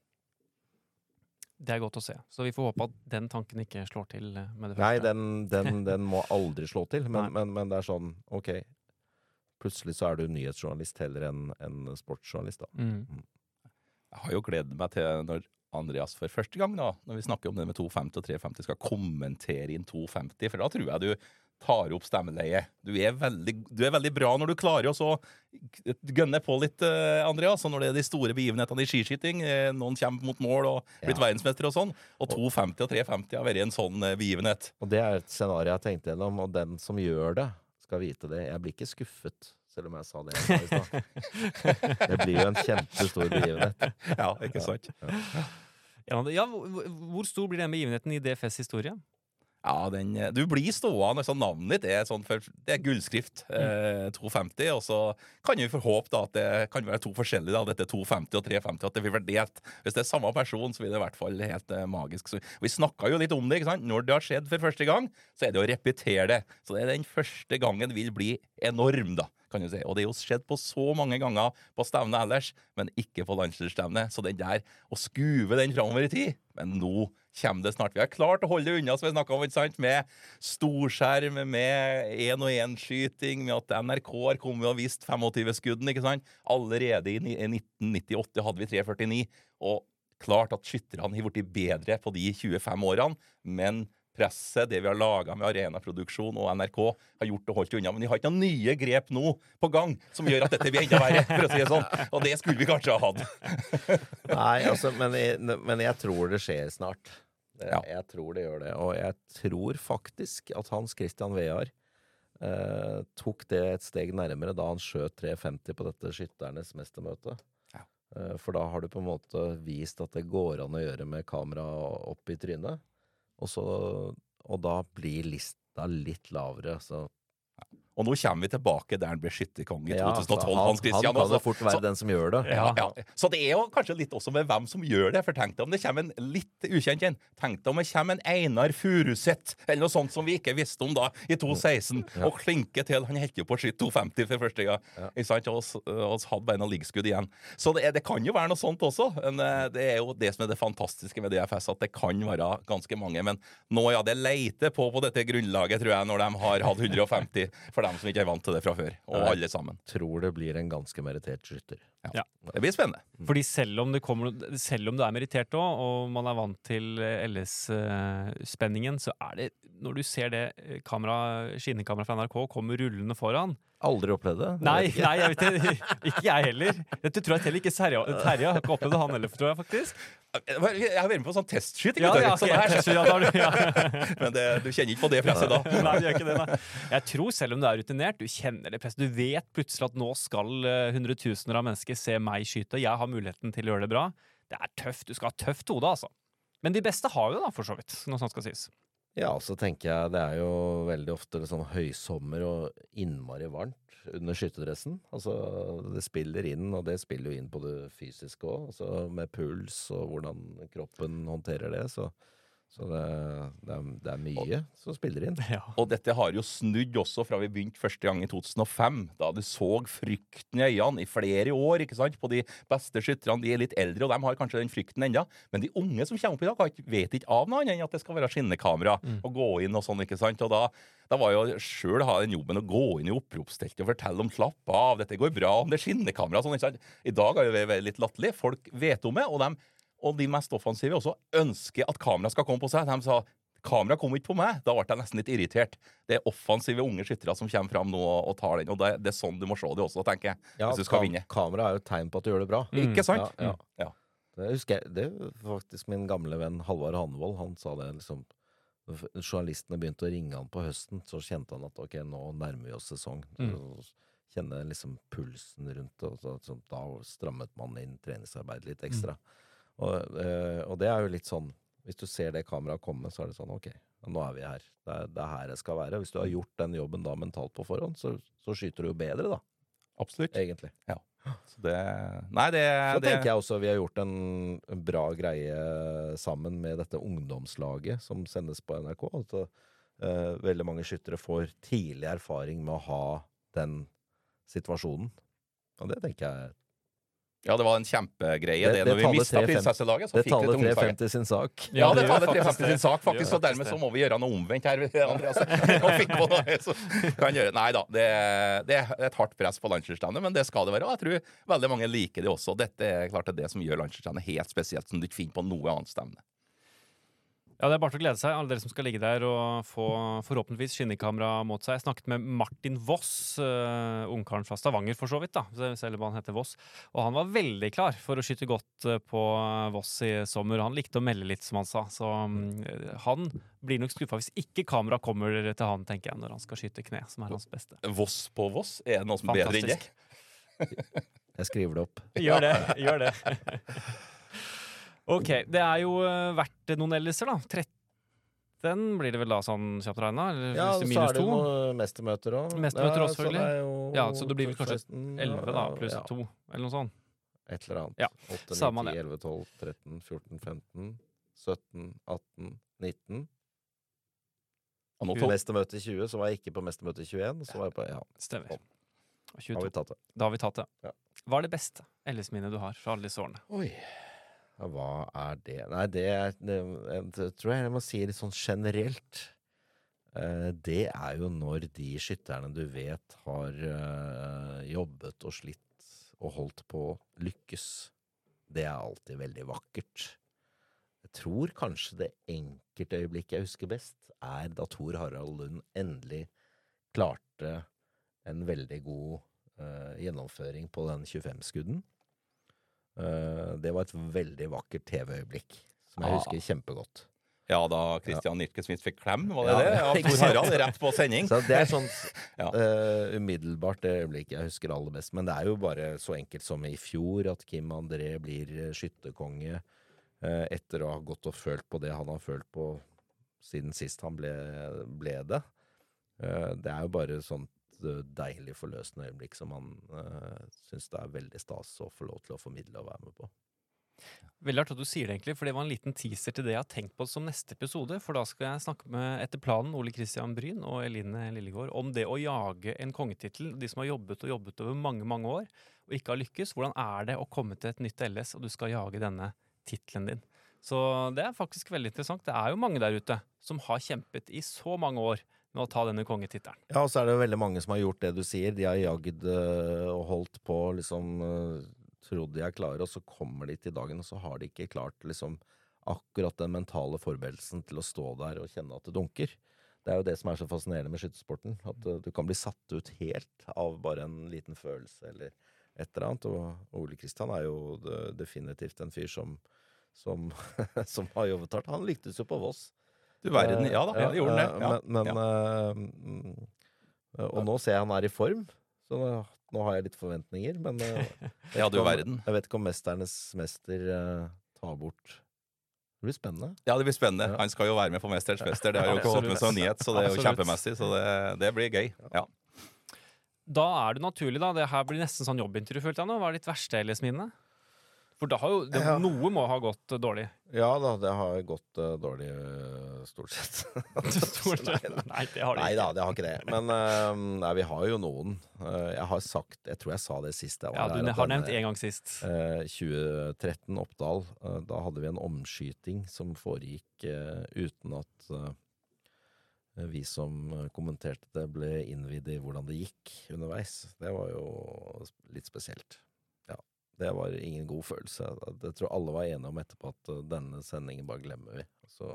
[1.60, 2.16] Det er godt å se.
[2.32, 4.86] Så vi får håpe at den tanken ikke slår til eh, med det første.
[4.86, 8.54] Nei, den, den, den må aldri slå til, men, men, men det er sånn, ok
[9.60, 12.70] Plutselig så er du nyhetsjournalist heller enn en sportsjournalist, da.
[12.80, 13.26] Mm.
[14.14, 15.44] Jeg har jo gledet meg til når
[15.76, 18.80] Andreas for første gang, da, når vi snakker om det med 250 og 350, skal
[18.80, 21.28] kommentere inn 250, for da tror jeg du
[21.60, 22.70] tar opp stemmeleiet.
[22.86, 25.18] Du er veldig, du er veldig bra når du klarer å
[26.16, 27.66] gønne på litt, eh, Andreas.
[27.66, 30.84] Og når det er de store begivenhetene i skiskyting, eh, noen kommer mot mål og
[31.04, 31.26] blitt Ja.
[31.28, 34.72] verdensmester og sånn, og 250 og 350 har vært en sånn eh, begivenhet.
[34.82, 37.50] Og det er et scenario jeg har tenkt gjennom, og den som gjør det,
[37.84, 38.46] skal vite det.
[38.48, 41.04] Jeg blir ikke skuffet, selv om jeg sa det jeg sa i stad.
[42.10, 43.94] Det blir jo en kjempestor begivenhet.
[44.18, 44.90] Ja, ikke sant?
[45.02, 45.44] Ja,
[46.10, 46.22] Ja.
[46.34, 48.96] ja, hvor stor blir den begivenheten i DFS historie?
[49.60, 51.24] Ja, den, eh, Du blir stående.
[51.24, 53.44] så Navnet ditt er sånn det er gullskrift.
[53.52, 54.70] Eh, 250.
[54.72, 57.52] Og så kan vi forhåpe da at det kan være to forskjellige.
[57.52, 58.88] da, Dette er 250 og 350.
[58.88, 59.60] At det blir verdelt.
[59.84, 62.30] Hvis det er samme person, så blir det i hvert fall helt eh, magisk.
[62.30, 63.60] Så, vi snakka jo litt om det.
[63.60, 63.84] ikke sant?
[63.84, 66.44] Når det har skjedd for første gang, så er det å repetere det.
[66.64, 69.28] Så det er den første gangen vil bli enorm, da.
[69.52, 69.82] kan du si.
[69.84, 73.36] Og det er jo skjedd på så mange ganger på stevnet ellers, men ikke på
[73.36, 74.14] landslagsstevnet.
[74.14, 77.96] Så den der, å skuve den framover i tid Men nå kommer det snart.
[77.96, 79.78] Vi har klart å holde det unna, som vi snakket om, ikke sant?
[79.82, 80.10] med
[80.44, 85.92] storskjerm, med én-og-én-skyting, med at NRK har kommet og vist 25-skudden.
[85.92, 86.36] ikke sant?
[86.50, 89.22] Allerede i i 1998 hadde vi 349.
[89.70, 89.86] Og
[90.20, 94.98] klart at skytterne har blitt bedre på de 25 årene, men presset, det vi har
[94.98, 96.80] laga med arenaproduksjon og NRK,
[97.22, 97.94] har gjort og holdt unna.
[97.94, 100.86] Men vi har ikke noen nye grep nå på gang som gjør at dette blir
[100.86, 101.88] enda verre, for å si det sånn.
[102.10, 103.24] Og det skulle vi kanskje ha hatt.
[104.34, 107.14] Nei, altså, men, jeg, men jeg tror det skjer snart.
[107.60, 107.82] Ja.
[107.88, 108.74] Jeg tror det gjør det.
[108.80, 111.72] Og jeg tror faktisk at Hans Christian Vear
[112.42, 117.36] eh, tok det et steg nærmere da han skjøt 350 på dette skytternes mestermøte.
[117.76, 117.84] Ja.
[118.16, 121.08] Eh, for da har du på en måte vist at det går an å gjøre
[121.10, 121.66] med kamera
[122.12, 122.84] opp i trynet.
[123.40, 123.64] Og, så,
[124.46, 126.78] og da blir lista litt lavere.
[126.84, 127.06] Så
[128.00, 130.40] Og nå kommer vi tilbake der han ble skytterkonge i ja, 2012.
[130.40, 131.04] så han, Hans Christian.
[131.10, 131.36] han kan altså.
[131.36, 132.42] jo fort være Så- den som gjør det.
[132.56, 132.68] Ja.
[132.80, 132.88] Ja,
[133.20, 135.24] Så det er jo kanskje litt også med hvem som gjør det.
[135.26, 137.18] For tenk deg om det kommer en litt ukjent en.
[137.42, 140.82] Tenk deg om det kommer en Einar Furuseth, eller noe sånt som vi ikke visste
[140.88, 143.04] om da, i 2016, og klinker til.
[143.10, 144.80] Han holdt jo på å skyte 250 for første gang.
[145.28, 145.48] Sant?
[145.52, 147.28] Og oss, oss hadde bare noen liggskudd igjen.
[147.60, 149.10] Så det, det kan jo være noe sånt også.
[149.20, 152.16] Men eh, det er jo det som er det fantastiske med DFS, at det kan
[152.30, 153.24] være ganske mange.
[153.26, 153.40] Men
[153.76, 157.52] nå, ja, det leiter på på dette grunnlaget, tror jeg, når de har hatt 150,
[157.76, 158.96] for dem som ikke er vant til det fra før.
[159.12, 159.80] Og alle sammen.
[159.90, 161.46] Tror det blir en ganske merittert
[162.04, 162.54] skytter.
[162.54, 163.02] Det blir spennende.
[163.28, 166.60] Fordi selv om det, kommer, selv om du er merittert òg, og man er vant
[166.66, 172.80] til LS-spenningen, så er det Når du ser det eh, kamera, skinnekameraet fra NRK kommer
[172.80, 174.48] rullende foran Aldri opplevd det?
[174.68, 175.74] Nei, nei jeg vet det.
[176.10, 176.80] Ikke jeg heller.
[177.00, 180.02] Dette tror jeg heller ikke Terje har ikke opplevd det, han heller, tror jeg faktisk.
[180.36, 182.04] Jeg har vært med på sånn testskyting.
[182.04, 183.06] Ja, ja, Så ok, det er- så ja,
[183.40, 183.48] ja.
[184.22, 185.62] Men det, du kjenner ikke på det presset da?
[185.88, 186.60] Nei, du gjør ikke det, nei.
[186.92, 189.00] Jeg tror selv om du er rutinert, du kjenner det presset.
[189.00, 192.82] Du vet plutselig at nå skal eh, hundretusener av mennesker se meg skyte.
[192.82, 194.10] Jeg har muligheten til å gjøre det bra.
[194.50, 195.08] Det er tøft.
[195.08, 196.10] Du skal ha tøft hode, altså.
[196.66, 197.96] Men de beste har jo det, da, for så vidt.
[198.10, 198.68] Når sånt skal sies.
[199.18, 200.50] Ja, så tenker jeg det er jo
[200.88, 203.78] veldig ofte sånn høysommer og innmari varmt
[204.16, 205.00] under skyterdressen.
[205.16, 205.34] Altså,
[205.94, 208.70] det spiller inn, og det spiller jo inn på det fysiske òg.
[208.72, 211.86] Altså, med puls og hvordan kroppen håndterer det.
[211.92, 212.10] Så,
[212.70, 213.00] så det,
[213.66, 215.38] det, er, det er mye som spiller inn.
[215.50, 215.64] Ja.
[215.82, 219.42] Og dette har jo snudd også fra vi begynte første gang i 2005, da du
[219.42, 222.20] så frykten i øynene i flere år ikke sant?
[222.22, 223.42] på de beste skytterne.
[223.42, 225.26] De er litt eldre, og de har kanskje den frykten ennå.
[225.52, 227.98] Men de unge som kommer opp i dag, vet ikke av noe annet enn at
[227.98, 230.06] det skal være skinnekamera og gå inn og sånn.
[230.06, 230.46] ikke sant?
[230.46, 230.62] Og da,
[231.10, 234.30] da var jo sjøl ha den jobben å gå inn i oppropsteltet og fortelle om
[234.30, 236.56] 'slapp av, dette går bra', om det er skinnekamera og sånn.
[236.60, 236.88] ikke sant?
[237.04, 238.36] I dag har jo det vært litt latterlig.
[238.38, 239.58] Folk vet om det, og, dem-
[240.04, 242.88] og de mest offensive også ønsker at kamera skal komme på seg.
[242.90, 243.22] De sa
[243.60, 244.62] Kamera kom ikke på meg.
[244.64, 245.74] Da ble jeg nesten litt irritert.
[246.08, 248.70] Det er offensive unge skyttere som kommer fram nå og, tar den.
[248.72, 250.40] Og det, det er sånn du må se det også, tenker jeg.
[250.62, 251.24] Ja, hvis du skal kam- vinne.
[251.28, 252.62] Kamera er jo et tegn på at du gjør det bra.
[252.72, 253.26] Ikke sant?
[253.36, 253.56] Ja, ja.
[253.58, 253.66] Mm.
[253.84, 253.90] Ja.
[254.40, 257.36] Det husker jeg, det er faktisk min gamle venn Halvard Hanvold.
[257.42, 258.24] Han sa det liksom
[258.90, 262.78] Journalistene begynte å ringe han på høsten, så kjente han at ok, nå nærmer vi
[262.78, 263.20] oss sesong.
[263.38, 263.52] Mm.
[264.34, 269.18] Kjenne liksom pulsen rundt, og så, så da strammet man inn treningsarbeid litt ekstra.
[269.80, 271.54] Og, eh, og det er jo litt sånn
[271.88, 273.70] Hvis du ser det kameraet komme, så er det sånn ok,
[274.12, 274.66] nå er vi her.
[274.86, 276.02] Det er, det er her jeg skal være.
[276.04, 278.12] Hvis du har gjort den jobben da mentalt på forhånd, så,
[278.46, 279.40] så skyter du jo bedre, da.
[280.00, 280.36] Absolutt.
[280.38, 280.70] Egentlig.
[281.50, 281.76] Så det
[282.32, 282.62] Nei, det,
[282.94, 284.14] Så det tenker jeg også vi har gjort en
[284.72, 285.58] en bra greie
[286.18, 289.08] sammen med dette ungdomslaget som sendes på NRK.
[289.20, 293.04] At uh, veldig mange skyttere får tidlig erfaring med å ha
[293.58, 293.82] den
[294.50, 295.12] situasjonen.
[295.80, 296.56] Og det tenker jeg
[297.48, 300.10] Ja, det var en kjempegreie, Det- det, det når vi mista prinsesselaget.
[300.12, 301.52] Så Det fikk det taler til 350 sin sak.
[301.72, 303.34] Ja, Ja, det taler faktisk 350 sin sak, faktisk.
[303.34, 304.84] og dermed så må vi gjøre noe omvendt her.
[305.08, 305.38] Andreas.
[305.40, 306.76] Og fikk på noe, så
[307.18, 307.54] kan gjøre.
[307.56, 308.08] Nei da, det,
[308.68, 310.84] det er et hardt press på landslagsstevnet, men det skal det være.
[310.90, 312.58] Og jeg tror veldig mange liker det også.
[312.60, 315.34] Dette er klart det er det som gjør landslagsstevnet helt spesielt, som du ikke finner
[315.40, 316.20] på noe annet stevne.
[317.60, 319.66] Ja, Det er bare til å glede seg, alle dere som skal ligge der og
[319.68, 319.86] få
[320.24, 321.76] forhåpentligvis skinnekamera mot seg.
[321.76, 326.06] Jeg snakket med Martin Voss, uh, ungkaren fra Stavanger for så vidt, da, selv om
[326.08, 326.54] han heter Voss.
[326.96, 329.24] Og han var veldig klar for å skyte godt uh, på
[329.76, 330.64] Voss i sommer.
[330.64, 331.84] Han likte å melde litt, som han sa.
[331.92, 332.38] Så um,
[333.04, 333.28] han
[333.60, 336.86] blir nok skuffa hvis ikke kamera kommer til han, tenker jeg, når han skal skyte
[336.88, 337.76] kne, som er hans beste.
[337.92, 338.78] Voss på Voss?
[338.88, 339.68] Er det noe som Fantastisk.
[339.68, 341.04] bedre enn det?
[341.42, 342.06] jeg skriver det opp.
[342.24, 342.56] Gjør det.
[342.86, 343.12] Gjør det.
[345.10, 347.64] Ok, Det er jo eh, verdt noen elliser, da.
[348.60, 350.30] 13 blir det vel da sånn kjapt regna?
[350.54, 352.56] Ja, så er det noen mestermøter òg.
[352.60, 353.96] Mestermøter også, selvfølgelig.
[353.98, 356.04] Ja, så det blir vel kanskje 11 da, pluss ja.
[356.10, 356.18] 2,
[356.52, 356.96] eller noe sånt.
[357.50, 358.02] Et eller annet.
[358.04, 358.10] Ja.
[358.30, 360.90] 8, 9, 10, 11, 12, 13, 14, 15,
[361.46, 362.52] 17, 18,
[362.86, 363.24] 19.
[365.00, 367.48] Og nå mestermøte 20, så var jeg ikke på mestermøte 21.
[367.48, 368.04] Så var jeg på, ja.
[368.20, 368.60] Stemmer.
[369.30, 369.98] Da Har vi tatt det.
[370.14, 370.68] Da har vi tatt det.
[370.84, 370.94] Ja.
[371.30, 373.42] Hva er det beste LS-minnet du har fra alle disse årene?
[373.56, 373.72] Oi.
[374.60, 376.06] Hva er det Nei, det,
[376.44, 376.58] det,
[377.16, 379.22] det tror jeg jeg må si litt sånn generelt.
[380.18, 386.34] Eh, det er jo når de skytterne du vet har eh, jobbet og slitt og
[386.36, 386.84] holdt på,
[387.24, 387.68] lykkes.
[388.50, 390.10] Det er alltid veldig vakkert.
[391.06, 396.26] Jeg tror kanskje det enkelte øyeblikket jeg husker best, er da Tor Harald Lund endelig
[396.92, 397.62] klarte
[398.28, 399.22] en veldig god
[399.62, 401.80] eh, gjennomføring på den 25-skudden.
[402.98, 405.62] Eh, det var et veldig vakkert TV-øyeblikk
[405.94, 406.18] som jeg ah.
[406.18, 407.06] husker kjempegodt.
[407.50, 408.40] Ja, da Christian ja.
[408.44, 409.70] Nirke-Smith fikk klem, var det ja, det?
[409.80, 411.30] Ja, Tor Harald, rett på sending.
[411.32, 411.88] Så det er sånn
[412.42, 412.50] ja.
[412.54, 415.16] uh, umiddelbart det øyeblikket jeg husker aller best.
[415.18, 419.56] Men det er jo bare så enkelt som i fjor at Kim André blir skytterkonge
[419.58, 422.76] uh, etter å ha gått og følt på det han har følt på
[423.42, 424.36] siden sist han ble,
[425.02, 425.42] ble det.
[426.22, 427.50] Uh, det er jo bare sånt
[427.80, 432.26] Eh, deilig, forløsende øyeblikk som man uh, syns det er veldig stas å få lov
[432.26, 433.30] til å formidle og være med på.
[434.48, 436.54] Veldig artig at du sier det, egentlig, for det var en liten teaser til det
[436.54, 437.98] jeg har tenkt på som neste episode.
[438.04, 441.92] For da skal jeg snakke med, etter planen, Ole Kristian Bryn og Eline Lillegård om
[441.96, 443.54] det å jage en kongetittel.
[443.60, 445.50] De som har jobbet og jobbet over mange, mange år
[445.90, 446.56] og ikke har lykkes.
[446.56, 449.34] Hvordan er det å komme til et nytt LS, og du skal jage denne
[449.68, 450.24] tittelen din?
[450.64, 450.78] Så
[451.16, 452.24] det er faktisk veldig interessant.
[452.28, 455.24] Det er jo mange der ute som har kjempet i så mange år
[455.56, 456.60] med å ta denne kongetittelen.
[456.70, 458.56] Ja, og så er det jo veldig mange som har gjort det du sier.
[458.56, 461.68] De har jagd uh, og holdt på, liksom uh,
[462.06, 464.70] trodd de er klare, og så kommer de til dagen, og så har de ikke
[464.76, 465.40] klart liksom
[465.90, 469.34] akkurat den mentale forberedelsen til å stå der og kjenne at det dunker.
[469.86, 471.58] Det er jo det som er så fascinerende med skytesporten.
[471.66, 475.34] At uh, du kan bli satt ut helt av bare en liten følelse eller
[475.80, 476.30] et eller annet.
[476.30, 477.80] Og Ole Kristian er jo
[478.18, 479.40] definitivt en fyr som,
[479.96, 480.30] som,
[480.94, 481.72] som har jobbet hardt.
[481.74, 482.68] Han lyktes jo på Voss.
[483.26, 483.68] Du verden.
[483.68, 484.64] Ja da, ja, gjorde den det.
[484.64, 484.80] Ja.
[484.84, 486.38] Men, men
[487.20, 488.46] uh, Og nå ser jeg han er i form,
[488.88, 490.60] så nå, har jeg litt forventninger.
[490.64, 492.22] Men uh, ja, du verden.
[492.26, 494.30] jeg vet ikke om Mesternes mester uh,
[494.60, 495.20] tar bort
[496.00, 496.54] det blir spennende.
[496.64, 497.26] Ja, det blir spennende.
[497.34, 497.38] Ja.
[497.42, 498.72] Han skal jo være med på Mesterens mester.
[498.72, 500.78] Det har jo kommet med som nyhet, så det er jo kjempemessig.
[500.80, 501.02] Så det,
[501.42, 501.90] det blir gøy.
[502.14, 502.22] Ja.
[503.60, 504.54] Da er det naturlig, da.
[504.56, 506.16] Det her blir nesten sånn jobbintervju, følte jeg nå.
[506.22, 507.28] Hva er ditt verste LS-minne?
[508.20, 510.26] For da har jo det, noe må ha gått uh, dårlig?
[510.52, 513.62] Ja da, det har gått uh, dårlig uh, stort sett.
[514.18, 514.90] stort sett?
[515.08, 515.80] Nei, det har det nei, ikke.
[515.80, 516.34] da, det har ikke det.
[516.50, 518.36] Men uh, nei, vi har jo noen.
[518.60, 520.66] Jeg har sagt Jeg tror jeg sa det sist.
[520.68, 522.18] Jeg ja, du har nevnt en gang sist.
[522.20, 524.26] 2013 Oppdal.
[524.68, 527.08] da hadde vi en omskyting som foregikk
[527.56, 528.28] uten at
[529.88, 533.86] vi som kommenterte det, ble innvidd i hvordan det gikk underveis.
[534.02, 534.44] Det var jo
[535.32, 536.02] litt spesielt.
[537.00, 538.28] Det var ingen god følelse.
[538.64, 541.64] Jeg tror alle var enige om etterpå at uh, denne sendingen bare glemmer vi.
[541.88, 542.12] Så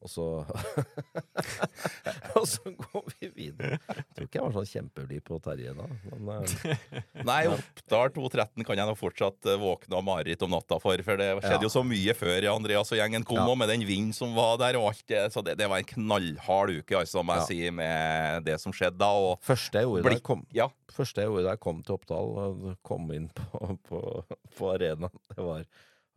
[0.00, 0.26] og så
[2.38, 3.78] Og så går vi videre.
[3.88, 5.86] Jeg tror ikke jeg var sånn kjempeblid på Terje da.
[6.14, 10.78] Men, uh, Nei, Oppdal 2.13 kan jeg nå fortsatt uh, våkne av mareritt om natta
[10.82, 11.02] for.
[11.06, 11.66] For det skjedde ja.
[11.66, 13.48] jo så mye før Andreas og gjengen kom, ja.
[13.50, 15.24] og med den vinden som var der og alt det.
[15.34, 17.50] Så det, det var en knallhard uke, altså, må jeg ja.
[17.50, 19.10] si, med det som skjedde da.
[19.10, 20.70] Og første jeg gjorde da jeg kom, ja.
[20.94, 24.02] første jeg gjorde da jeg kom til Oppdal, kom inn på, på,
[24.56, 25.68] på arenaen, det var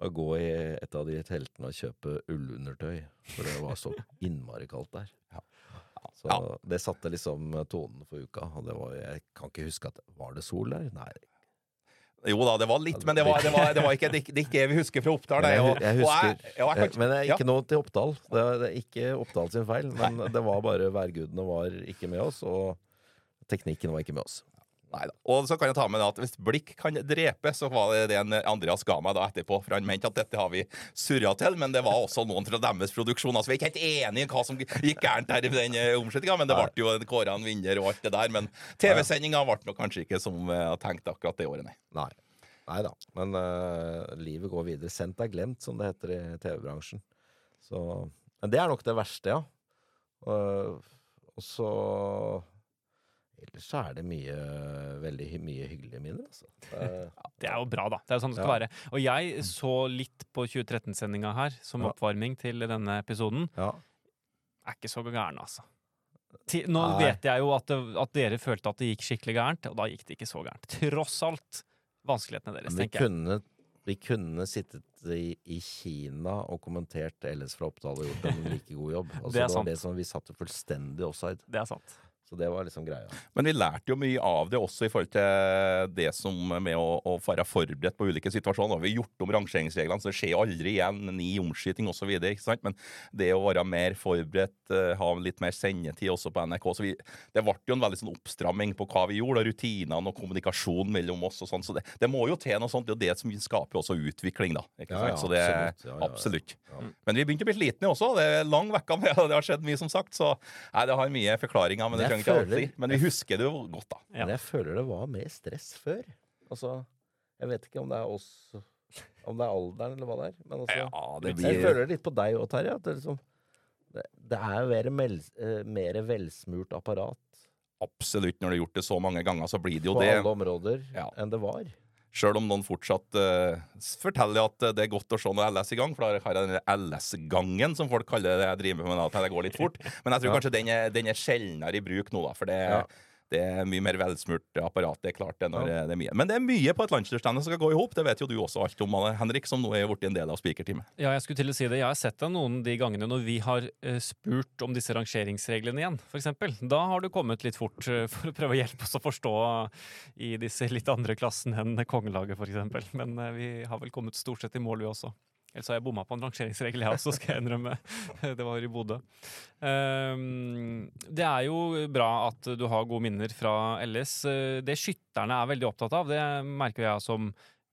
[0.03, 3.03] å gå i et av de teltene og kjøpe ullundertøy,
[3.35, 3.93] for det var så
[4.27, 5.11] innmari kaldt der.
[5.33, 5.43] Ja.
[6.19, 6.39] Så ja.
[6.73, 8.49] det satte liksom tonen for uka.
[8.57, 10.89] Og det var, jeg kan ikke huske at Var det sol der?
[10.95, 11.11] Nei.
[12.31, 14.45] Jo da, det var litt, men det var, det var, det var ikke, det, det
[14.45, 15.43] ikke vi husker fra Oppdal.
[15.43, 18.15] Jeg, jeg, husker, jeg, jeg, jeg, men det er ikke noe til Oppdal.
[18.31, 20.29] Det er, ikke Oppdal sin feil, men Nei.
[20.31, 22.77] det var bare værgudene var ikke med oss, og
[23.51, 24.39] teknikken var ikke med oss.
[24.93, 25.13] Neida.
[25.25, 28.41] Og så kan jeg ta med at Hvis blikk kan drepe, så var det det
[28.49, 29.59] Andreas ga meg da etterpå.
[29.65, 30.65] For han mente at dette har vi
[30.97, 33.35] surra til, men det var også noen fra deres produksjon.
[33.35, 35.93] Altså, Vi er ikke helt enige i hva som gikk gærent der i den eh,
[35.99, 38.33] omsetninga, men det ble jo kåra en vinner og alt det der.
[38.33, 38.51] Men
[38.81, 41.77] TV-sendinga ble nok kanskje ikke som jeg tenkte akkurat det året, nei.
[41.97, 42.11] nei.
[42.69, 42.93] Nei da.
[43.17, 44.91] Men uh, livet går videre.
[44.93, 47.01] Sendt er glemt, som det heter i TV-bransjen.
[47.63, 47.81] Så
[48.43, 49.41] Men det er nok det verste, ja.
[50.23, 50.79] Uh,
[51.33, 51.69] og så
[53.43, 54.35] Ellers så er det mye
[55.03, 56.47] veldig mye hyggelige minner, altså.
[56.71, 57.11] Det-
[57.43, 57.97] Det er jo bra, da.
[58.07, 58.59] Det er jo sånn det skal Ja.
[58.59, 58.69] være.
[58.93, 63.49] Og jeg så litt på 2013-sendinga her som oppvarming til denne episoden.
[63.57, 63.71] Ja.
[64.65, 65.65] Er ikke så gæren, altså.
[66.67, 66.99] Nå Nei.
[67.03, 69.83] vet jeg jo at, det, at dere følte at det gikk skikkelig gærent, og da
[69.91, 70.67] gikk det ikke så gærent.
[70.81, 71.63] Tross alt
[72.09, 73.09] vanskelighetene deres, tenker jeg.
[73.11, 73.37] kunne,
[73.85, 74.83] vi kunne sittet
[75.13, 79.11] i, i Kina og kommentert LS fra Oppdal og gjort en like god jobb.
[79.21, 79.53] Altså, Det er sant.
[79.53, 81.39] det var det som vi satte fullstendig offside.
[81.47, 81.95] Det er sant.
[82.33, 83.05] Så det var liksom greia.
[83.37, 86.97] Men vi lærte jo mye av det også i forhold til det som med å,
[87.05, 88.79] å være forberedt på ulike situasjoner.
[88.81, 92.09] Vi har gjort om rangeringsreglene, så det skjer aldri igjen ni omskyting osv.
[92.65, 92.73] Men
[93.13, 96.95] det å være mer forberedt, eh, ha litt mer sendetid også på NRK så vi,
[97.37, 100.89] Det ble jo en veldig sånn oppstramming på hva vi gjorde, og rutinene og kommunikasjon
[100.97, 101.43] mellom oss.
[101.45, 102.89] og sånn, så det, det må jo til noe sånt.
[102.89, 104.65] Det er jo det som skaper også utvikling, da.
[104.81, 105.13] Ikke sant?
[105.13, 105.85] ja, så det, absolutt.
[105.85, 106.09] Ja, ja, ja.
[106.09, 106.57] absolutt.
[106.73, 106.89] Ja.
[107.07, 108.09] Men vi begynte å bli slitne også.
[108.17, 110.15] Det er lang vekka med, og det har skjedd mye, som sagt.
[110.17, 110.31] Så
[110.73, 112.77] nei, det har mye forklaringer, men det trenger ikke alltid.
[112.83, 113.99] Men vi husker det jo godt, da.
[114.13, 114.19] Ja.
[114.25, 116.01] Men jeg føler det var mer stress før.
[116.53, 116.73] Altså,
[117.41, 118.29] jeg vet ikke om det er oss
[119.25, 120.33] Om det er alderen, eller hva det er.
[120.45, 122.75] Men altså, Ja, det jeg føler det litt på deg òg, Terje.
[122.77, 123.17] At det, liksom,
[123.95, 124.03] det,
[124.33, 127.17] det er mer, mel, eh, mer velsmurt apparat
[127.83, 130.11] absolutt Når du har gjort det så mange ganger, så blir det jo på det.
[130.19, 131.09] alle områder Ja.
[131.19, 131.65] enn det var.
[132.13, 133.57] Sjøl om noen fortsatt uh,
[133.97, 136.37] forteller at eh, det er godt å se noe LS i gang, for da har
[136.37, 139.79] jeg den LS-gangen, som folk kaller det jeg driver med, at det går litt fort.
[140.05, 140.35] Men jeg tror Ja.
[140.37, 142.83] kanskje den er, den er sjeldnere i bruk nå, da, for det, Ja.
[143.33, 144.99] Det er mye mer velsmurt apparat.
[145.01, 145.81] Det er klart det når Ja.
[145.89, 146.13] det er mye.
[146.13, 147.95] Men det er mye på et landslagsstevne som skal gå i hop.
[147.97, 150.37] Det vet jo du også alt om, Henrik, som nå er blitt en del av
[150.39, 150.85] spikerteamet.
[151.01, 151.79] Ja, jeg skulle til å si det.
[151.81, 155.81] Jeg har sett deg noen de gangene når vi har eh, spurt om disse rangeringsreglene
[155.83, 156.29] igjen, f.eks.
[156.69, 159.33] Da har du kommet litt fort eh, for å prøve å hjelpe oss å forstå
[160.23, 162.93] i disse litt andre klassene enn kongelaget, f.eks.
[162.93, 165.13] Men eh, vi har vel kommet stort sett i mål, vi også.
[165.53, 167.75] Ellers har jeg bomma på en rangeringsregel, jeg også, skal jeg innrømme.
[168.39, 168.97] Det var i Bodø.
[169.61, 174.15] Ehm, det er jo bra at du har gode minner fra LS.
[174.65, 177.29] Det skytterne er veldig opptatt av, det merker jeg som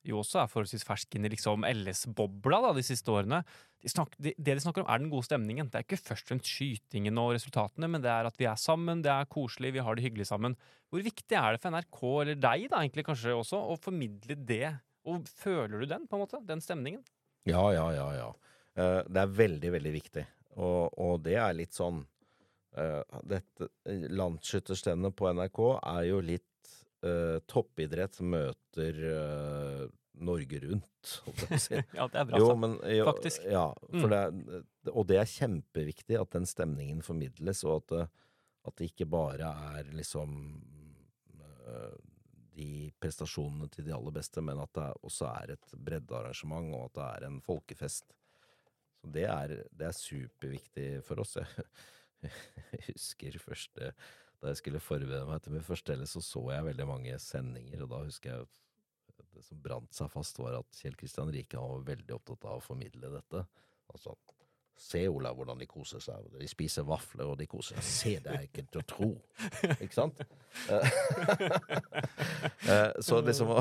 [0.07, 3.43] jo også er forholdsvis fersk inn i liksom LS-bobla de siste årene.
[3.81, 5.69] De snak, de, det de snakker om, er den gode stemningen.
[5.69, 8.61] Det er ikke først og fremst skytingen og resultatene, men det er at vi er
[8.61, 10.57] sammen, det er koselig, vi har det hyggelig sammen.
[10.93, 14.77] Hvor viktig er det for NRK, eller deg da, egentlig kanskje også, å formidle det?
[15.09, 16.43] Og føler du den, på en måte?
[16.49, 17.05] Den stemningen?
[17.49, 18.29] Ja, ja, ja, ja.
[18.77, 20.25] Eh, det er veldig, veldig viktig.
[20.61, 22.03] Og, og det er litt sånn
[22.77, 23.69] uh, dette
[24.11, 26.73] Landsskytterstevnet på NRK er jo litt
[27.07, 29.85] uh, toppidrett som møter eh,
[30.21, 31.79] Norge Rundt, holdt jeg på å si.
[31.99, 32.61] Ja, det er bra Jo, sagt.
[32.65, 33.47] men, jo, faktisk.
[33.49, 34.03] Ja, Mm.
[34.11, 38.11] det er, og det er kjempeviktig at den stemningen formidles, og at
[38.69, 40.35] at det ikke bare er liksom
[42.55, 46.97] de prestasjonene til de aller beste, men at det også er et breddearrangement, og at
[46.99, 48.17] det er en folkefest.
[49.01, 51.39] Så det er, det er superviktig for oss.
[52.21, 53.95] Jeg husker første
[54.43, 57.83] Da jeg skulle forberede meg til min første LS, så så jeg veldig mange sendinger,
[57.85, 61.61] og da husker jeg at det som brant seg fast, var at Kjell Kristian Rike
[61.61, 63.43] var veldig opptatt av å formidle dette.
[63.93, 64.15] Altså,
[64.81, 67.85] se Olav hvordan de koser seg, de spiser vafler og de koser seg.
[67.85, 69.09] Se, det er ikke til å tro.
[69.77, 70.23] Ikke sant?
[72.65, 73.53] Eh, så liksom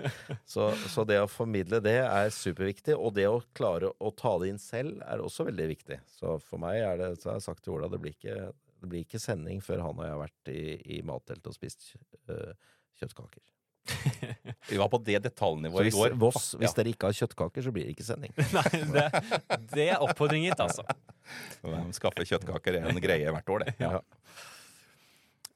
[0.54, 4.52] så, så det å formidle det er superviktig, og det å klare å ta det
[4.52, 6.00] inn selv er også veldig viktig.
[6.14, 8.38] Så for meg er det, så har jeg sagt til Ola, det blir ikke,
[8.78, 10.64] det blir ikke sending før han og jeg har vært i,
[10.98, 11.90] i matteltet og spist
[12.30, 12.54] uh,
[13.02, 13.57] kjøttkaker.
[14.68, 16.16] Vi var på det detaljnivået i går.
[16.20, 18.34] Voss, hvis dere ikke har kjøttkaker, så blir det ikke sending.
[18.56, 19.06] Nei, det,
[19.74, 20.84] det er oppfordring gitt, altså.
[21.96, 23.74] Skaffe kjøttkaker er en greie hvert år, det.
[23.82, 24.00] Ja.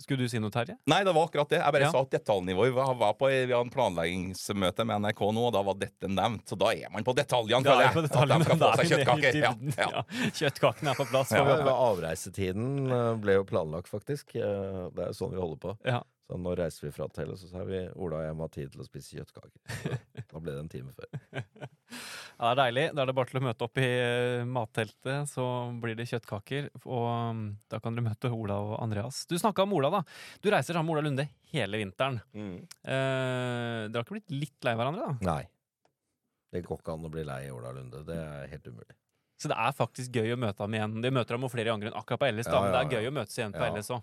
[0.02, 0.74] Skulle du si noe, Terje?
[0.90, 1.60] Nei, det var akkurat det.
[1.60, 1.90] Jeg bare Ja.
[1.94, 2.72] sa at detaljnivået.
[2.72, 6.42] Vi var- var på, vi en planleggingsmøte med NRK nå, og da var dette nevnt.
[6.50, 7.92] Så da er man på detaljene, er føler jeg.
[7.94, 9.38] på At de skal få seg kjøttkaker.
[9.38, 10.02] Ja, ja.
[10.40, 11.30] Kjøttkakene er på plass.
[11.30, 14.34] Ja, avreisetiden øh, ble jo planlagt, faktisk.
[14.34, 15.76] Eh, Det er jo sånn vi holder på.
[15.86, 16.02] Ja.
[16.32, 18.70] Så nå reiser vi fra hotellet, så sa vi Ola og jeg må ha tid
[18.72, 19.98] til å spise kjøttkaker.
[20.32, 21.10] Da ble det en time før.
[22.42, 22.84] Ja, det er deilig.
[22.96, 25.44] Da er det bare til å møte opp i eh, matteltet, så
[25.82, 26.70] blir det kjøttkaker.
[26.88, 29.20] Og um, da kan dere møte Ola og Andreas.
[29.30, 30.00] Du snakka om Ola, da.
[30.42, 32.16] Du reiser sammen med Ola Lunde hele vinteren.
[32.32, 35.28] Eh, dere har ikke blitt litt lei hverandre, da?
[35.34, 35.44] Nei.
[36.56, 38.02] Det går ikke an å bli lei Ola Lunde.
[38.08, 38.96] Det er helt umulig.
[39.42, 40.98] Så det er faktisk gøy å møte ham igjen.
[41.04, 42.96] De møter ham jo flere ganger enn akkurat på Ellis, da, Ja, men det er
[42.96, 43.70] gøy å møtes igjen på Ja.
[43.70, 44.02] Ellis òg.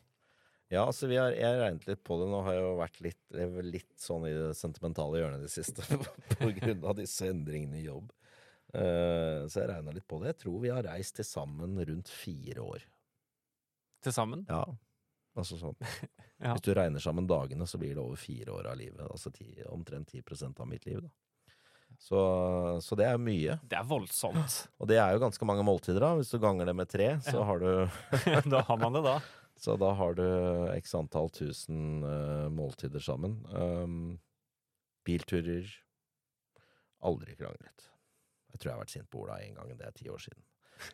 [0.69, 2.27] Ja, altså vi har, jeg har regnet litt på det.
[2.29, 3.21] Nå har jeg jo vært litt,
[3.65, 5.81] litt sånn i det sentimentale hjørnet i det siste
[6.41, 8.11] på grunn av disse endringene i jobb.
[8.69, 10.35] Uh, så jeg regna litt på det.
[10.35, 12.85] Jeg tror vi har reist til sammen rundt fire år.
[14.05, 14.45] Til sammen.
[14.49, 14.65] Ja,
[15.37, 15.77] altså sånn.
[16.39, 16.53] Ja.
[16.55, 19.01] Hvis du regner sammen dagene, så blir det over fire år av livet.
[19.11, 21.09] Altså ti, omtrent 10% av mitt liv, da.
[21.99, 22.19] Så,
[22.79, 23.57] så det er mye.
[23.67, 24.55] Det er voldsomt.
[24.79, 26.13] Og det er jo ganske mange måltider, da.
[26.15, 27.43] Hvis du ganger det med tre, så Ja.
[27.49, 27.67] har du
[28.55, 29.17] da har man det, da.
[29.59, 30.25] Så da har du
[30.77, 33.39] x antall tusen uh, måltider sammen.
[33.51, 34.19] Um,
[35.07, 35.67] bilturer
[36.99, 37.85] Aldri kranglet.
[38.51, 40.45] Jeg tror jeg har vært sint på Ola én gang, det er ti år siden.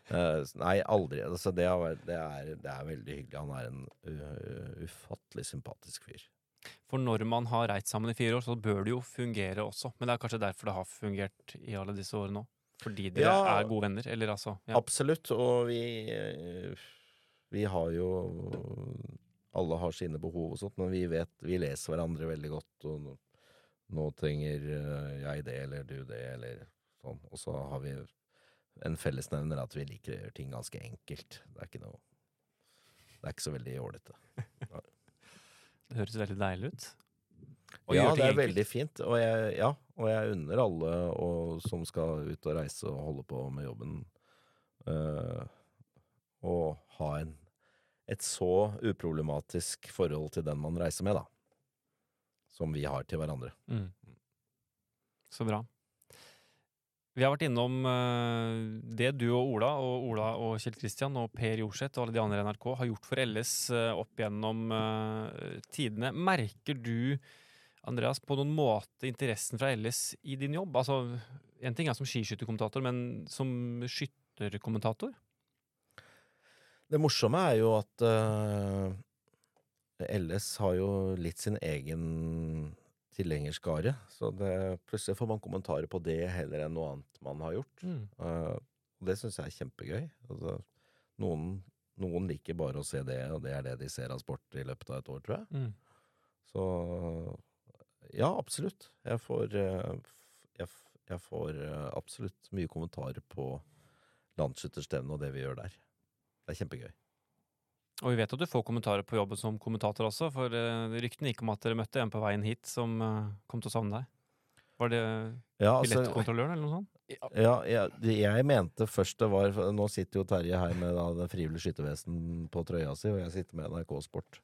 [0.10, 1.20] Uh, nei, aldri.
[1.22, 3.38] Altså, det, har vært, det, er, det er veldig hyggelig.
[3.38, 6.24] Han er en uh, ufattelig sympatisk fyr.
[6.90, 9.92] For når man har reist sammen i fire år, så bør det jo fungere også.
[10.00, 12.50] Men det er kanskje derfor det har fungert i alle disse årene òg.
[12.82, 13.60] Fordi dere Ja.
[13.60, 14.08] er gode venner?
[14.10, 14.74] Eller altså ja.
[14.78, 15.30] Absolutt.
[15.38, 15.80] Og vi
[16.12, 16.88] eh,
[17.56, 18.10] Vi har jo
[19.56, 23.06] Alle har sine behov og sånt, men vi vet Vi leser hverandre veldig godt, og
[23.06, 23.14] nå,
[23.96, 26.66] nå trenger eh, jeg det, eller du det, eller
[27.00, 27.22] sånn.
[27.32, 27.96] Og så har vi
[28.84, 31.40] en fellesnevner at vi liker å gjøre ting ganske enkelt.
[31.48, 32.02] Det er ikke noe
[33.22, 34.20] Det er ikke så veldig ålrete.
[35.86, 36.86] Det høres veldig deilig ut.
[37.86, 38.40] Og Ja, det er enkelt.
[38.40, 39.02] veldig fint.
[39.06, 43.26] Og jeg, ja, og jeg unner alle og, som skal ut og reise og holde
[43.30, 44.00] på med jobben,
[44.90, 45.44] uh,
[46.46, 46.56] å
[46.98, 47.36] ha en,
[48.08, 51.26] et så uproblematisk forhold til den man reiser med, da.
[52.54, 53.52] Som vi har til hverandre.
[53.72, 53.90] Mm.
[55.34, 55.64] Så bra.
[57.16, 58.58] Vi har vært innom eh,
[59.00, 62.20] det du og Ola, og Ola og Kjell Kristian og Per Jorseth og alle de
[62.20, 66.12] andre i NRK har gjort for LS eh, opp gjennom eh, tidene.
[66.12, 67.16] Merker du,
[67.88, 70.76] Andreas, på noen måte interessen fra LS i din jobb?
[70.76, 71.02] Altså,
[71.64, 73.48] En ting er som skiskytterkommentator, men som
[73.88, 75.16] skytterkommentator?
[76.92, 78.94] Det morsomme er jo at uh,
[80.06, 82.74] LS har jo litt sin egen
[83.16, 83.96] tilhengerskare.
[84.12, 87.86] Så det, plutselig får man kommentarer på det heller enn noe annet man har gjort.
[87.86, 90.10] Eh, og det syns jeg er kjempegøy.
[90.30, 90.58] Altså,
[91.24, 91.46] noen,
[92.02, 94.66] noen liker bare å se det, og det er det de ser av sport i
[94.68, 95.62] løpet av et år, tror jeg.
[95.62, 95.72] Mm.
[96.52, 96.66] Så
[98.16, 98.90] ja, absolutt.
[99.08, 100.12] Jeg får, eh,
[100.60, 100.76] jeg,
[101.14, 103.54] jeg får eh, absolutt mye kommentarer på
[104.40, 105.80] landsskytterstevnet og det vi gjør der.
[106.46, 106.92] Det er kjempegøy.
[108.04, 111.32] Og vi vet at du får kommentarer på jobben som kommentator også, for uh, ryktene
[111.32, 114.02] gikk om at dere møtte en på veien hit som eh, kom til å savne
[114.02, 114.10] deg.
[114.82, 115.00] Var det
[115.64, 116.92] Ja, altså, billettkontrolløren eller noe sånt?
[117.38, 121.30] ja, jeg, jeg mente først det var Nå sitter jo Terje her med da, den
[121.30, 124.42] frivillige skyttervesen på trøya si, og jeg sitter med NRK Sport.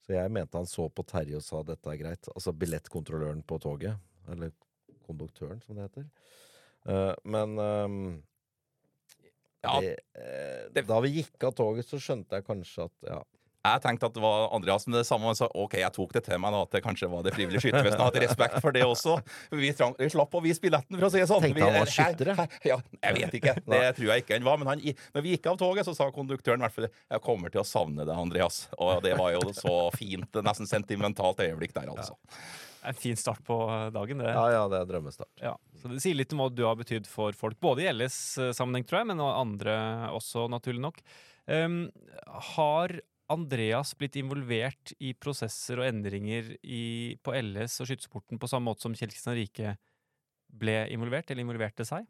[0.00, 2.30] Så jeg mente han så på Terje og sa dette er greit.
[2.34, 4.00] Altså billettkontrolløren på toget.
[4.32, 4.50] Eller
[5.06, 6.08] konduktøren, som det heter.
[6.88, 8.04] Uh, men ehm,
[9.64, 13.20] Ja, det, eh, det- Da vi gikk av toget, så skjønte jeg kanskje at ja,
[13.62, 15.26] Jeg tenkte at det var Andreas med det samme.
[15.28, 17.60] Men sa OK, jeg tok det til meg, da, at det kanskje var det frivillige
[17.60, 18.00] skyttervesenet.
[18.00, 19.18] Hadde respekt for det også.
[19.52, 21.42] Vi, trang, vi slapp å vise billetten, for å si det sånn.
[21.44, 23.54] Tenkte han var skytter, Ja, jeg vet ikke.
[23.68, 24.56] Det tror jeg ikke han var.
[24.56, 24.80] Men han,
[25.12, 27.66] når vi gikk av toget, så sa konduktøren i hvert fall jeg kommer til å
[27.68, 28.62] savne deg, Andreas.
[28.78, 30.40] Og det var jo så fint.
[30.40, 32.16] Nesten sentimentalt øyeblikk der, altså.
[32.86, 33.56] En fin start på
[33.92, 34.30] dagen, det.
[34.32, 35.32] ja, ja, det er drømmestart.
[35.42, 38.86] Ja, så Det sier litt om hva du har betydd for folk, både i LS-sammenheng,
[38.88, 39.76] tror jeg, men andre
[40.16, 41.02] også, naturlig nok.
[41.50, 41.82] Um,
[42.54, 42.96] har
[43.30, 48.86] Andreas blitt involvert i prosesser og endringer i, på LS og skytesporten på samme måte
[48.86, 49.76] som Kjell Kristian Rike
[50.50, 52.08] ble involvert, eller involverte seg?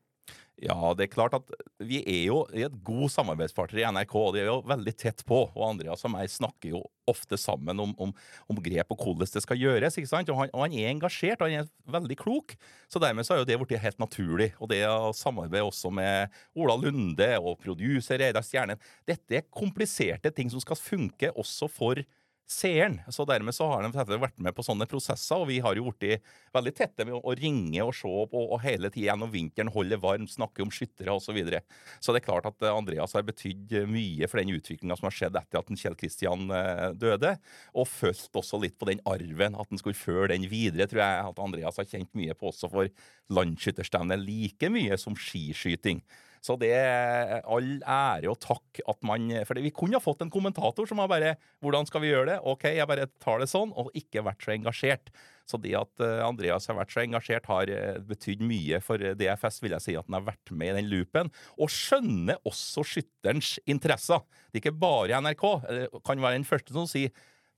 [0.61, 1.53] Ja, det er klart at
[1.89, 5.39] vi er jo et god samarbeidspartner i NRK, og de er jo veldig tett på.
[5.55, 8.13] Og Andreas og meg snakker jo ofte sammen om, om,
[8.53, 9.97] om grep og hvordan det skal gjøres.
[9.97, 10.29] ikke sant?
[10.29, 12.55] Og han, og han er engasjert, og han er veldig klok.
[12.93, 14.51] Så dermed så har jo det blitt helt naturlig.
[14.61, 20.33] Og det å samarbeide også med Ola Lunde og produser Reidar Stjernen Dette er kompliserte
[20.35, 22.05] ting som skal funke også for
[22.51, 22.99] seeren.
[23.09, 26.25] Så dermed så har de vært med på sånne prosesser, og vi har jo blitt
[26.55, 30.33] veldig tette med å, ringe og se på og hele tida gjennom vinteren holde varmt,
[30.33, 31.31] snakke om skyttere osv.
[31.31, 31.61] Så, videre.
[32.03, 35.07] så det er klart at eh, Andreas har betydd eh, mye for den utviklinga som
[35.07, 37.37] har skjedd etter at Kjell Kristian eh, døde,
[37.71, 41.29] og fulgt også litt på den arven, at han skulle føre den videre, tror jeg
[41.29, 42.91] at Andreas har kjent mye på også for
[43.31, 46.03] landsskytterstevnet like mye som skiskyting.
[46.41, 50.33] Så det er all ære og takk at man For vi kunne ha fått en
[50.33, 53.73] kommentator som har bare 'Hvordan skal vi gjøre det?' OK, jeg bare tar det sånn,
[53.77, 55.13] og ikke vært så engasjert.
[55.51, 59.17] Så det at eh, Andreas har vært så engasjert, har eh, betydd mye for eh,
[59.19, 61.33] DFS, vil jeg si, at han har vært med i den loopen.
[61.59, 64.23] Og skjønner også skytterens interesser.
[64.51, 65.45] Det er ikke bare NRK.
[65.67, 67.11] det Kan være den første som sier